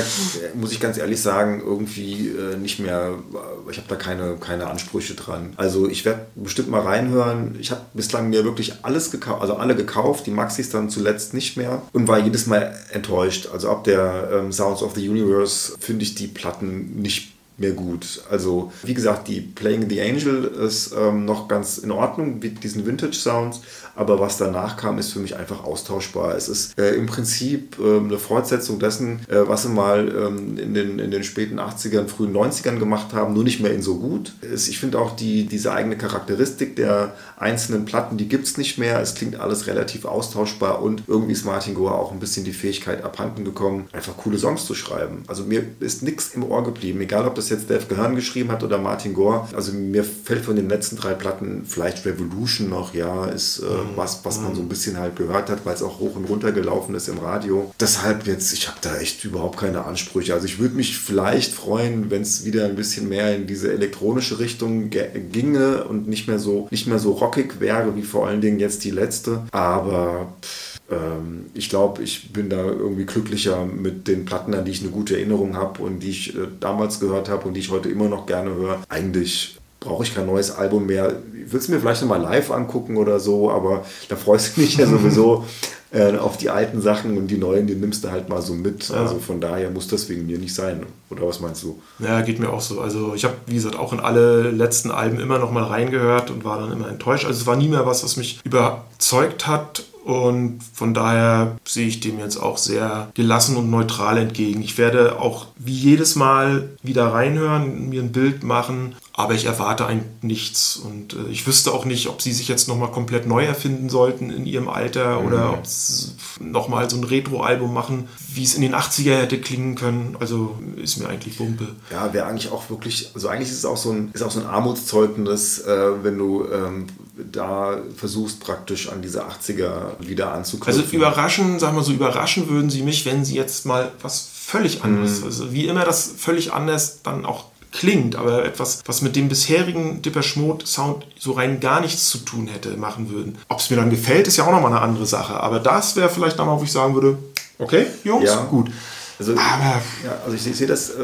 muss 0.55 0.73
ich 0.73 0.81
ganz 0.81 0.97
ehrlich 0.99 1.21
sagen, 1.21 1.63
irgendwie 1.65 2.29
äh, 2.29 2.57
nicht 2.57 2.79
mehr, 2.81 3.15
äh, 3.33 3.71
ich 3.71 3.77
habe 3.79 3.89
da 3.89 3.97
keine, 3.97 4.37
keine 4.37 4.67
Ansprüche 4.69 5.15
dran. 5.15 5.53
Also 5.57 5.89
ich 5.89 6.05
werde 6.05 6.27
bestimmt 6.35 6.69
mal 6.71 6.81
reinhören. 6.83 7.57
Ich 7.61 7.71
habe 7.71 7.81
bislang 7.95 8.29
mir 8.31 8.45
wirklich 8.45 8.75
alles 8.83 9.11
gekauft, 9.11 9.41
also 9.43 9.57
alle 9.57 9.75
gekauft, 9.77 10.27
die 10.27 10.31
Maxis 10.31 10.71
dann 10.71 10.91
zuletzt 10.91 11.35
nicht 11.35 11.57
mehr 11.57 11.83
und 11.93 12.09
war 12.09 12.19
jedes 12.19 12.47
Mal 12.47 12.75
enttäuscht. 12.93 13.49
Also 13.53 13.71
ab 13.71 13.85
der 13.85 14.31
ähm, 14.33 14.53
Sounds 14.53 14.83
of 14.83 14.95
the 14.95 15.09
Universe 15.09 15.73
finde 15.81 16.03
ich 16.05 16.15
die 16.15 16.27
Platten 16.27 16.97
nicht 17.01 17.33
mehr 17.61 17.73
gut. 17.73 18.23
Also 18.31 18.73
wie 18.83 18.95
gesagt, 18.95 19.29
die 19.29 19.41
Playing 19.41 19.89
the 19.89 20.01
Angel 20.01 20.45
ist 20.45 20.93
ähm, 20.99 21.25
noch 21.25 21.47
ganz 21.47 21.79
in 21.79 21.91
Ordnung 21.91 22.39
mit 22.41 22.65
diesen 22.65 22.87
Vintage 22.87 23.15
Sounds, 23.15 23.61
aber 23.95 24.21
was 24.21 24.37
danach 24.39 24.77
kam, 24.77 24.99
ist 24.99 25.13
für 25.13 25.19
mich 25.19 25.37
einfach 25.37 25.65
austauschbar. 25.65 26.35
Es 26.37 26.49
ist 26.49 26.79
äh, 26.79 26.95
im 26.95 27.07
Prinzip 27.07 27.79
ähm, 27.79 28.07
eine 28.07 28.19
Fortsetzung 28.19 28.79
dessen, 28.79 29.21
äh, 29.29 29.49
was 29.49 29.63
sie 29.63 29.69
mal 29.69 30.09
ähm, 30.09 30.59
in, 30.59 30.75
den, 30.75 30.99
in 30.99 31.11
den 31.11 31.25
späten 31.25 31.59
80ern, 31.59 32.07
frühen 32.07 32.35
90ern 32.35 32.79
gemacht 32.79 33.13
haben, 33.13 33.35
nur 33.35 33.45
nicht 33.45 33.61
mehr 33.61 33.73
in 33.73 33.83
so 33.83 33.97
gut. 33.99 34.33
Es, 34.41 34.69
ich 34.69 34.79
finde 34.79 34.99
auch 34.99 35.17
die, 35.17 35.47
diese 35.47 35.73
eigene 35.73 35.97
Charakteristik 35.97 36.77
der 36.77 37.15
einzelnen 37.37 37.85
Platten, 37.85 38.17
die 38.17 38.29
gibt 38.29 38.47
es 38.47 38.57
nicht 38.57 38.79
mehr. 38.79 39.01
Es 39.01 39.15
klingt 39.15 39.39
alles 39.39 39.67
relativ 39.67 40.05
austauschbar 40.05 40.83
und 40.83 41.03
irgendwie 41.07 41.33
ist 41.33 41.45
Martin 41.45 41.75
Gore 41.75 41.95
auch 41.95 42.13
ein 42.13 42.21
bisschen 42.21 42.45
die 42.45 42.53
Fähigkeit 42.53 43.05
abhanden 43.05 43.45
gekommen, 43.45 43.89
einfach 43.93 44.17
coole 44.17 44.39
Songs 44.39 44.67
zu 44.67 44.75
schreiben. 44.75 45.25
Also 45.27 45.45
mir 45.45 45.65
ist 45.81 46.03
nichts 46.03 46.35
im 46.35 46.45
Ohr 46.45 46.65
geblieben, 46.65 47.01
egal 47.01 47.27
ob 47.27 47.35
das 47.35 47.49
jetzt 47.49 47.71
Dave 47.71 47.87
Gehörn 47.89 48.15
geschrieben 48.15 48.51
hat 48.51 48.63
oder 48.63 48.79
Martin 48.79 49.15
Gore. 49.15 49.49
Also 49.55 49.73
mir 49.73 50.05
fällt 50.05 50.45
von 50.45 50.57
den 50.57 50.69
letzten 50.69 50.97
drei 50.97 51.15
Platten 51.15 51.65
vielleicht 51.67 52.05
Revolution 52.07 52.69
noch, 52.69 52.95
ja, 52.95 53.27
ist 53.27 53.61
äh, 53.61 53.65
was, 53.97 54.25
was 54.25 54.41
man 54.41 54.55
so 54.55 54.61
ein 54.63 54.69
bisschen 54.69 54.99
halt 54.99 55.17
gehört 55.17 55.51
hat, 55.51 55.65
weil 55.65 55.75
es 55.75 55.83
auch 55.83 55.99
hoch 55.99 56.17
und 56.17 56.25
runter 56.25 56.53
gelaufen 56.53 56.95
ist 56.95 57.09
im 57.09 57.19
Radio. 57.19 57.73
Deshalb 57.81 58.27
jetzt, 58.27 58.53
ich 58.53 58.69
habe 58.69 58.79
da 58.83 58.97
echt 58.99 59.25
überhaupt 59.25 59.59
keine 59.59 59.85
Ansprüche. 59.85 60.35
Also 60.35 60.47
ich 60.47 60.59
würde 60.59 60.75
mich 60.77 60.99
vielleicht 60.99 61.53
freuen, 61.53 62.11
wenn 62.11 62.23
es 62.23 62.45
wieder 62.45 62.65
ein 62.67 62.77
bisschen 62.77 63.09
mehr 63.09 63.35
in 63.37 63.47
diese 63.47 63.73
elektronische 63.73 64.39
Richtung 64.39 64.91
ge- 64.91 65.09
ginge 65.33 65.85
und 65.85 66.09
nicht 66.09 66.29
mehr 66.29 66.39
so 66.39 66.69
nicht 66.71 66.87
mehr 66.87 66.99
so 66.99 67.13
rockig 67.13 67.61
wäre 67.61 67.97
wie 67.97 68.03
vor 68.03 68.27
allen 68.27 68.41
Dingen 68.41 68.59
jetzt 68.61 68.85
die 68.85 68.91
letzte. 68.91 69.43
Aber 69.53 70.33
pff, 70.43 70.81
ähm, 70.91 71.47
ich 71.55 71.69
glaube, 71.69 72.03
ich 72.03 72.33
bin 72.33 72.49
da 72.51 72.65
irgendwie 72.65 73.05
glücklicher 73.07 73.65
mit 73.67 74.09
den 74.09 74.25
Platten, 74.25 74.55
an 74.55 74.65
die 74.65 74.73
ich 74.73 74.81
eine 74.83 74.91
gute 74.91 75.17
Erinnerung 75.17 75.57
habe 75.57 75.83
und 75.83 76.01
die 76.01 76.11
ich 76.11 76.35
äh, 76.35 76.47
damals 76.59 76.99
gehört 77.01 77.29
habe 77.29 77.47
und 77.49 77.55
die 77.55 77.61
ich 77.61 77.71
heute 77.71 77.89
immer 77.89 78.09
noch 78.09 78.27
gerne 78.27 78.55
höre. 78.55 78.81
Eigentlich 78.89 79.57
brauche 79.81 80.05
ich 80.05 80.15
kein 80.15 80.27
neues 80.27 80.51
Album 80.51 80.87
mehr. 80.87 81.17
Ich 81.35 81.53
will 81.53 81.59
es 81.59 81.69
mir 81.69 81.81
vielleicht 81.81 82.03
nochmal 82.03 82.21
live 82.21 82.51
angucken 82.51 82.97
oder 82.97 83.19
so, 83.19 83.51
aber 83.51 83.85
da 84.09 84.17
freust 84.17 84.57
du 84.57 84.61
dich 84.61 84.77
ja 84.77 84.87
sowieso 84.87 85.45
äh, 85.91 86.17
auf 86.17 86.37
die 86.37 86.51
alten 86.51 86.81
Sachen 86.81 87.17
und 87.17 87.29
die 87.29 87.39
neuen, 87.39 87.67
die 87.67 87.75
nimmst 87.75 88.05
du 88.05 88.11
halt 88.11 88.29
mal 88.29 88.43
so 88.43 88.55
mit. 88.55 88.91
Also 88.91 89.19
von 89.19 89.41
daher 89.41 89.71
muss 89.71 89.89
das 89.89 90.09
wegen 90.09 90.27
mir 90.27 90.39
nicht 90.39 90.55
sein. 90.55 90.87
Oder 91.09 91.27
was 91.27 91.41
meinst 91.41 91.63
du? 91.63 91.81
Ja, 91.99 92.21
geht 92.21 92.39
mir 92.39 92.51
auch 92.51 92.61
so. 92.61 92.81
Also 92.81 93.15
ich 93.15 93.25
habe, 93.25 93.35
wie 93.47 93.55
gesagt, 93.55 93.79
auch 93.79 93.93
in 93.93 94.01
alle 94.01 94.51
letzten 94.51 94.91
Alben 94.91 95.19
immer 95.19 95.39
noch 95.39 95.51
mal 95.51 95.65
reingehört 95.65 96.31
und 96.31 96.45
war 96.45 96.61
dann 96.61 96.73
immer 96.73 96.89
enttäuscht. 96.89 97.25
Also 97.25 97.41
es 97.41 97.47
war 97.47 97.57
nie 97.57 97.69
mehr 97.69 97.87
was, 97.87 98.05
was 98.05 98.17
mich 98.17 98.41
überzeugt 98.45 99.47
hat. 99.47 99.85
Und 100.05 100.61
von 100.73 100.95
daher 100.95 101.57
sehe 101.65 101.87
ich 101.87 102.01
dem 102.01 102.19
jetzt 102.19 102.39
auch 102.39 102.57
sehr 102.57 103.11
gelassen 103.15 103.57
und 103.57 103.71
neutral 103.71 104.17
entgegen. 104.17 104.63
Ich 104.63 104.79
werde 104.79 105.21
auch 105.21 105.47
wie 105.57 105.75
jedes 105.75 106.17
Mal 106.17 106.71
wieder 106.83 107.09
reinhören, 107.09 107.91
mir 107.91 108.03
ein 108.03 108.13
Bild 108.13 108.43
machen, 108.43 108.95
aber 109.21 109.35
ich 109.35 109.45
erwarte 109.45 109.87
eigentlich 109.87 110.23
nichts. 110.23 110.77
Und 110.77 111.15
äh, 111.15 111.31
ich 111.31 111.47
wüsste 111.47 111.73
auch 111.73 111.85
nicht, 111.85 112.09
ob 112.09 112.23
sie 112.23 112.33
sich 112.33 112.49
jetzt 112.49 112.69
nochmal 112.69 112.91
komplett 112.91 113.27
neu 113.27 113.45
erfinden 113.45 113.89
sollten 113.89 114.31
in 114.31 114.47
ihrem 114.47 114.69
Alter 114.69 115.23
oder 115.23 115.53
ob 115.53 115.67
sie 115.67 116.13
nochmal 116.41 116.89
so 116.89 116.97
ein 116.97 117.05
Retro-Album 117.05 117.73
machen, 117.73 118.09
wie 118.33 118.45
es 118.45 118.55
in 118.55 118.63
den 118.63 118.75
80er 118.75 119.17
hätte 119.17 119.41
klingen 119.41 119.75
können. 119.75 120.17
Also 120.21 120.59
ist 120.77 120.99
mir 120.99 121.09
eigentlich 121.09 121.39
Wumpe. 121.39 121.69
Ja, 121.91 122.13
wäre 122.13 122.27
eigentlich 122.27 122.51
auch 122.51 122.71
wirklich, 122.71 123.11
also 123.15 123.29
eigentlich 123.29 123.51
ist 123.51 123.59
es 123.59 123.65
auch 123.65 123.77
so 123.77 123.91
ein, 123.91 124.11
ist 124.13 124.23
auch 124.23 124.31
so 124.31 124.41
ein 124.41 124.47
Armutszeugnis, 124.47 125.61
äh, 125.61 126.05
wenn 126.05 126.19
du 126.19 126.47
ähm, 126.51 126.87
da 127.31 127.79
versuchst 127.97 128.41
praktisch 128.41 128.89
an 128.89 129.03
diese 129.03 129.27
80er 129.27 129.99
wieder 130.01 130.33
anzuknüpfen. 130.33 130.83
Also 130.83 130.97
überraschen, 130.97 131.59
sagen 131.59 131.77
wir 131.77 131.83
so, 131.83 131.93
überraschen 131.93 132.49
würden 132.49 132.71
sie 132.71 132.83
mich, 132.83 133.05
wenn 133.07 133.25
sie 133.25 133.35
jetzt 133.35 133.67
mal 133.67 133.93
was 134.03 134.29
völlig 134.33 134.83
anderes, 134.83 135.23
also 135.23 135.53
wie 135.53 135.67
immer 135.67 135.85
das 135.85 136.13
völlig 136.17 136.53
anders 136.53 137.03
dann 137.03 137.25
auch 137.25 137.50
klingt, 137.73 138.17
aber 138.17 138.45
etwas, 138.45 138.81
was 138.87 139.03
mit 139.03 139.17
dem 139.17 139.29
bisherigen 139.29 140.03
Depeche 140.03 140.39
Mode 140.41 140.67
Sound 140.67 141.07
so 141.19 141.33
rein 141.33 141.61
gar 141.61 141.81
nichts 141.81 142.09
zu 142.09 142.19
tun 142.19 142.49
hätte, 142.49 142.77
machen 142.77 143.11
würden. 143.11 143.39
Ob 143.49 143.61
es 143.61 143.71
mir 143.71 143.77
dann 143.77 143.91
gefällt, 143.91 144.27
ist 144.27 144.37
ja 144.37 144.45
auch 144.47 144.51
nochmal 144.53 144.73
eine 144.73 144.81
andere 144.83 145.07
Sache, 145.07 145.35
aber 145.41 145.61
das 145.61 145.97
wäre 145.97 146.09
vielleicht 146.09 146.37
nochmal, 146.39 146.59
wo 146.59 146.65
ich 146.65 146.73
sagen 146.73 146.95
würde, 146.95 147.19
okay, 147.59 147.87
Jungs, 148.05 148.25
Ja. 148.29 148.45
gut. 148.45 148.71
Also, 149.19 149.33
Aber 149.33 149.83
ja, 150.03 150.19
also 150.25 150.35
ich, 150.35 150.47
ich 150.47 150.57
sehe 150.57 150.67
das 150.67 150.91
äh, 150.91 150.95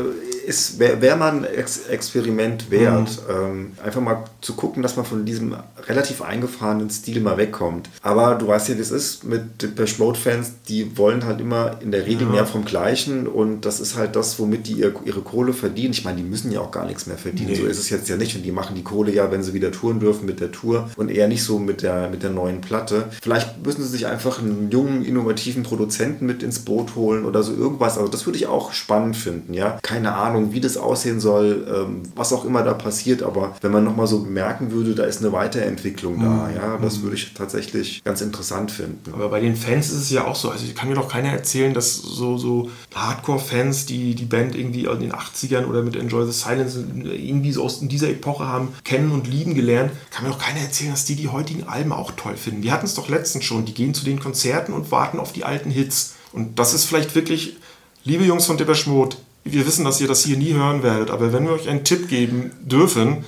ist, 0.47 0.79
wäre 0.79 1.01
wär 1.03 1.17
mal 1.17 1.33
ein 1.33 1.45
Ex 1.45 1.87
Experiment 1.89 2.71
wert, 2.71 3.09
Mhm. 3.29 3.35
ähm, 3.35 3.73
einfach 3.85 4.01
mal 4.01 4.25
zu 4.41 4.55
gucken, 4.55 4.83
dass 4.83 4.97
man 4.97 5.05
von 5.05 5.25
diesem 5.25 5.55
relativ 5.89 6.23
eingefahrenen 6.23 6.89
Stil 6.91 7.21
mal 7.21 7.37
wegkommt. 7.37 7.89
Aber 8.03 8.37
du 8.37 8.47
weißt 8.49 8.69
ja, 8.69 8.77
wie 8.77 8.81
es 8.81 8.91
ist 8.91 9.25
mit 9.25 9.61
Depeche 9.63 9.99
Mode-Fans, 9.99 10.53
die 10.69 10.97
wollen 10.97 11.25
halt 11.25 11.41
immer 11.41 11.79
in 11.81 11.91
der 11.91 12.07
Regel 12.07 12.27
Ja. 12.29 12.33
mehr 12.33 12.47
vom 12.47 12.65
Gleichen 12.65 13.27
und 13.27 13.63
das 13.65 13.81
ist 13.81 13.97
halt 13.97 14.15
das, 14.17 14.39
womit 14.39 14.67
die 14.69 14.75
ihr, 14.75 14.95
ihre 15.05 15.21
Kohle 15.21 15.53
verdienen. 15.53 15.93
Ich 15.93 16.05
meine, 16.05 16.19
die 16.19 16.23
müssen 16.29 16.53
ja 16.53 16.61
auch 16.61 16.71
gar 16.71 16.87
nichts 16.87 17.07
mehr 17.07 17.19
verdienen. 17.19 17.51
Nee. 17.51 17.57
So 17.57 17.67
ist 17.67 17.79
es 17.79 17.91
jetzt 17.91 18.09
ja 18.09 18.17
nicht 18.17 18.37
und 18.37 18.43
die 18.43 18.53
machen 18.53 18.75
die 18.77 18.83
Kohle 18.85 19.13
ja, 19.13 19.31
wenn 19.33 19.43
sie 19.43 19.53
wieder 19.55 19.73
touren 19.73 20.01
dürfen 20.01 20.27
mit 20.27 20.41
der 20.41 20.53
Tour 20.53 20.89
und 20.97 21.09
eher 21.11 21.29
nicht 21.29 21.43
so 21.43 21.59
mit 21.59 21.83
der, 21.83 22.09
mit 22.11 22.23
der 22.23 22.31
neuen 22.31 22.61
Platte. 22.61 23.05
Vielleicht 23.23 23.65
müssen 23.65 23.83
sie 23.83 23.89
sich 23.89 24.07
einfach 24.07 24.39
einen 24.41 24.71
jungen, 24.71 25.05
innovativen 25.05 25.63
Produzenten 25.63 26.27
mit 26.27 26.43
ins 26.43 26.61
Boot 26.61 26.95
holen 26.95 27.25
oder 27.25 27.43
so 27.43 27.53
irgendwas. 27.55 27.97
Also 27.99 28.09
das 28.11 28.27
würde 28.27 28.39
ich 28.39 28.47
auch 28.47 28.73
spannend 28.73 29.17
finden, 29.17 29.55
ja. 29.55 29.79
Keine 29.83 30.15
Ahnung, 30.15 30.36
wie 30.53 30.61
das 30.61 30.77
aussehen 30.77 31.21
soll, 31.21 31.67
ähm, 31.73 32.03
was 32.15 32.33
auch 32.33 32.45
immer 32.45 32.63
da 32.63 32.75
passiert, 32.75 33.23
aber 33.23 33.57
wenn 33.61 33.73
man 33.73 33.85
nochmal 33.85 34.07
so 34.07 34.21
merken 34.21 34.71
würde, 34.73 34.95
da 34.95 35.05
ist 35.05 35.23
eine 35.23 35.33
Weiterentwicklung 35.33 36.21
da, 36.21 36.51
ja, 36.55 36.79
das 36.79 37.03
würde 37.03 37.17
ich 37.17 37.35
tatsächlich 37.35 38.03
ganz 38.05 38.21
interessant 38.21 38.71
finden. 38.71 39.13
Aber 39.13 39.29
bei 39.29 39.41
den 39.41 39.57
Fans 39.57 39.91
ist 39.91 40.01
es 40.01 40.11
ja 40.11 40.27
auch 40.27 40.37
so. 40.37 40.51
Also 40.51 40.65
kann 40.75 40.89
mir 40.89 40.95
doch 40.95 41.09
keiner 41.09 41.31
erzählen, 41.31 41.75
dass 41.75 41.97
so, 41.97 42.39
so 42.39 42.71
Hardcore-Fans, 42.95 43.87
die 43.87 44.15
die 44.15 44.25
Band 44.25 44.55
irgendwie 44.55 44.85
in 44.85 45.01
den 45.01 45.13
80ern 45.13 45.67
oder 45.67 45.83
mit 45.83 45.97
Enjoy 45.97 46.27
the 46.27 46.33
Silence 46.33 46.85
irgendwie 46.95 47.53
so 47.53 47.65
aus 47.65 47.81
dieser 47.81 48.09
Epoche 48.09 48.47
haben 48.47 48.69
kennen 48.85 49.11
und 49.13 49.27
lieben 49.27 49.55
gelernt, 49.55 49.93
kann 50.11 50.25
mir 50.25 50.31
doch 50.31 50.39
keiner 50.39 50.61
erzählen, 50.61 50.91
dass 50.91 51.05
die 51.05 51.17
die 51.17 51.29
heutigen 51.29 51.65
Alben 51.65 51.93
auch 51.93 52.13
toll 52.13 52.37
finden. 52.37 52.63
Wir 52.63 52.73
hatten 52.73 52.87
es 52.87 52.95
doch 52.95 53.09
letztens 53.09 53.45
schon. 53.45 53.65
Die 53.65 53.75
gehen 53.75 53.95
zu 53.95 54.05
den 54.05 54.21
Konzerten 54.21 54.73
und 54.73 54.91
warten 54.91 55.19
auf 55.19 55.33
die 55.33 55.45
alten 55.45 55.71
Hits. 55.71 56.15
Und 56.33 56.59
das 56.59 56.75
ist 56.75 56.85
vielleicht 56.85 57.15
wirklich, 57.15 57.57
liebe 58.05 58.25
Jungs 58.25 58.47
von 58.47 58.57
Depeche 58.57 58.91
Mode, 58.91 59.17
wir 59.53 59.67
wissen, 59.67 59.85
dass 59.85 60.01
ihr 60.01 60.09
das 60.09 60.25
hier 60.25 60.37
nie 60.37 60.53
hören 60.53 60.83
werdet, 60.83 61.11
aber 61.11 61.33
wenn 61.33 61.45
wir 61.45 61.53
euch 61.53 61.69
einen 61.69 61.85
Tipp 61.85 62.09
geben 62.09 62.53
dürfen, 62.61 63.25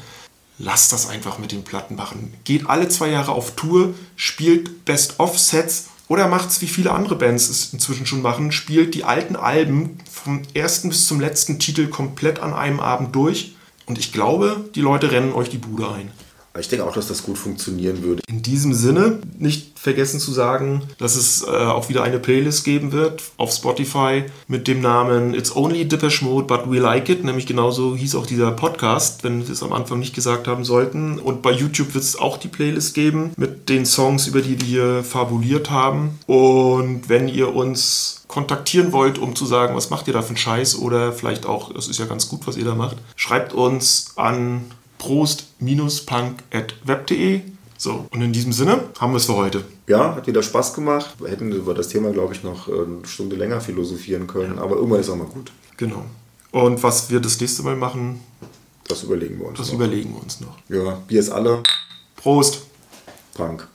lasst 0.59 0.93
das 0.93 1.09
einfach 1.09 1.39
mit 1.39 1.53
den 1.53 1.65
Platten 1.65 1.95
machen. 1.95 2.35
Geht 2.45 2.69
alle 2.69 2.89
zwei 2.89 3.09
Jahre 3.09 3.33
auf 3.33 3.55
Tour, 3.55 3.95
spielt 4.17 4.85
Best-of-Sets 4.85 5.89
oder 6.09 6.27
macht's 6.27 6.61
wie 6.61 6.67
viele 6.67 6.93
andere 6.93 7.17
Bands 7.17 7.49
es 7.49 7.73
inzwischen 7.73 8.07
schon 8.07 8.23
machen, 8.23 8.51
spielt 8.51 8.95
die 8.95 9.05
alten 9.05 9.37
Alben 9.37 9.99
vom 10.11 10.43
ersten 10.55 10.89
bis 10.89 11.07
zum 11.07 11.21
letzten 11.21 11.59
Titel 11.59 11.89
komplett 11.89 12.41
an 12.41 12.55
einem 12.55 12.81
Abend 12.81 13.15
durch. 13.15 13.55
Und 13.87 13.99
ich 13.99 14.13
glaube, 14.13 14.69
die 14.75 14.81
Leute 14.81 15.13
rennen 15.13 15.33
euch 15.33 15.49
die 15.49 15.59
Bude 15.59 15.91
ein. 15.91 16.11
Ich 16.59 16.69
denke 16.69 16.85
auch, 16.85 16.93
dass 16.93 17.09
das 17.09 17.23
gut 17.23 17.39
funktionieren 17.39 18.03
würde. 18.03 18.23
In 18.29 18.43
diesem 18.43 18.75
Sinne, 18.75 19.19
nicht 19.39 19.79
vergessen 19.79 20.21
zu 20.21 20.33
sagen, 20.33 20.83
dass 20.99 21.17
es 21.17 21.43
äh, 21.43 21.47
auch 21.47 21.89
wieder 21.89 22.03
eine 22.03 22.19
Playlist 22.19 22.65
geben 22.65 22.93
wird 22.93 23.23
auf 23.37 23.53
Spotify 23.53 24.25
mit 24.49 24.67
dem 24.67 24.81
Namen 24.81 25.35
It's 25.35 25.55
Only 25.55 25.87
Depeche 25.87 26.25
Mode, 26.25 26.47
but 26.47 26.71
we 26.71 26.79
like 26.79 27.09
it. 27.09 27.25
Nämlich 27.25 27.47
genauso 27.47 27.97
hieß 27.97 28.15
auch 28.17 28.27
dieser 28.27 28.51
Podcast, 28.53 29.25
wenn 29.25 29.47
wir 29.47 29.53
es 29.53 29.63
am 29.63 29.73
Anfang 29.73 29.99
nicht 29.99 30.15
gesagt 30.15 30.49
haben 30.49 30.65
sollten. 30.65 31.19
Und 31.19 31.43
bei 31.43 31.53
YouTube 31.53 31.95
wird 31.95 32.05
es 32.05 32.17
auch 32.17 32.37
die 32.37 32.49
Playlist 32.49 32.95
geben 32.95 33.33
mit 33.37 33.69
den 33.69 33.87
Songs, 33.87 34.27
über 34.27 34.41
die 34.41 34.61
wir 34.61 35.05
fabuliert 35.05 35.71
haben. 35.71 36.19
Und 36.27 37.09
wenn 37.09 37.29
ihr 37.29 37.55
uns 37.55 38.23
kontaktieren 38.29 38.93
wollt, 38.93 39.19
um 39.19 39.35
zu 39.35 39.47
sagen, 39.47 39.75
was 39.75 39.91
macht 39.91 40.07
ihr 40.07 40.13
da 40.13 40.23
für 40.23 40.29
einen 40.29 40.37
Scheiß 40.37 40.79
oder 40.79 41.13
vielleicht 41.13 41.47
auch, 41.47 41.75
es 41.75 41.89
ist 41.89 41.99
ja 41.99 42.05
ganz 42.05 42.29
gut, 42.29 42.47
was 42.47 42.57
ihr 42.57 42.65
da 42.65 42.75
macht, 42.75 42.99
schreibt 43.17 43.55
uns 43.55 44.13
an 44.17 44.67
prost-punk.web.de. 44.99 47.41
So, 47.77 48.07
und 48.11 48.23
in 48.23 48.33
diesem 48.33 48.53
Sinne 48.53 48.81
haben 48.99 49.13
wir 49.13 49.19
es 49.19 49.27
für 49.27 49.37
heute. 49.37 49.63
Ja, 49.87 50.17
hat 50.17 50.27
wieder 50.27 50.43
Spaß 50.43 50.75
gemacht. 50.75 51.15
Wir 51.21 51.29
hätten 51.31 51.53
über 51.53 51.75
das 51.75 51.87
Thema, 51.89 52.11
glaube 52.11 52.35
ich, 52.35 52.43
noch 52.43 52.67
äh, 52.69 52.73
eine 52.73 53.07
Stunde 53.07 53.37
länger 53.37 53.61
philosophieren 53.61 54.27
können, 54.27 54.59
aber 54.59 54.75
irgendwann 54.77 54.99
ist 55.01 55.09
auch 55.11 55.17
mal 55.17 55.29
gut. 55.29 55.53
Genau. 55.77 56.05
Und 56.51 56.83
was 56.83 57.09
wir 57.11 57.21
das 57.21 57.41
nächste 57.41 57.63
Mal 57.63 57.77
machen, 57.77 58.21
Das 58.89 59.05
überlegen 59.05 59.39
wir 59.39 59.47
uns. 59.47 59.59
das 59.59 59.69
noch. 59.69 59.75
überlegen 59.75 60.13
wir 60.15 60.23
uns 60.23 60.41
noch. 60.41 60.57
Ja, 60.69 60.95
Bier 61.07 61.21
ist 61.21 61.31
alle. 61.31 61.63
Prost! 62.17 62.63
Punk. 63.35 63.69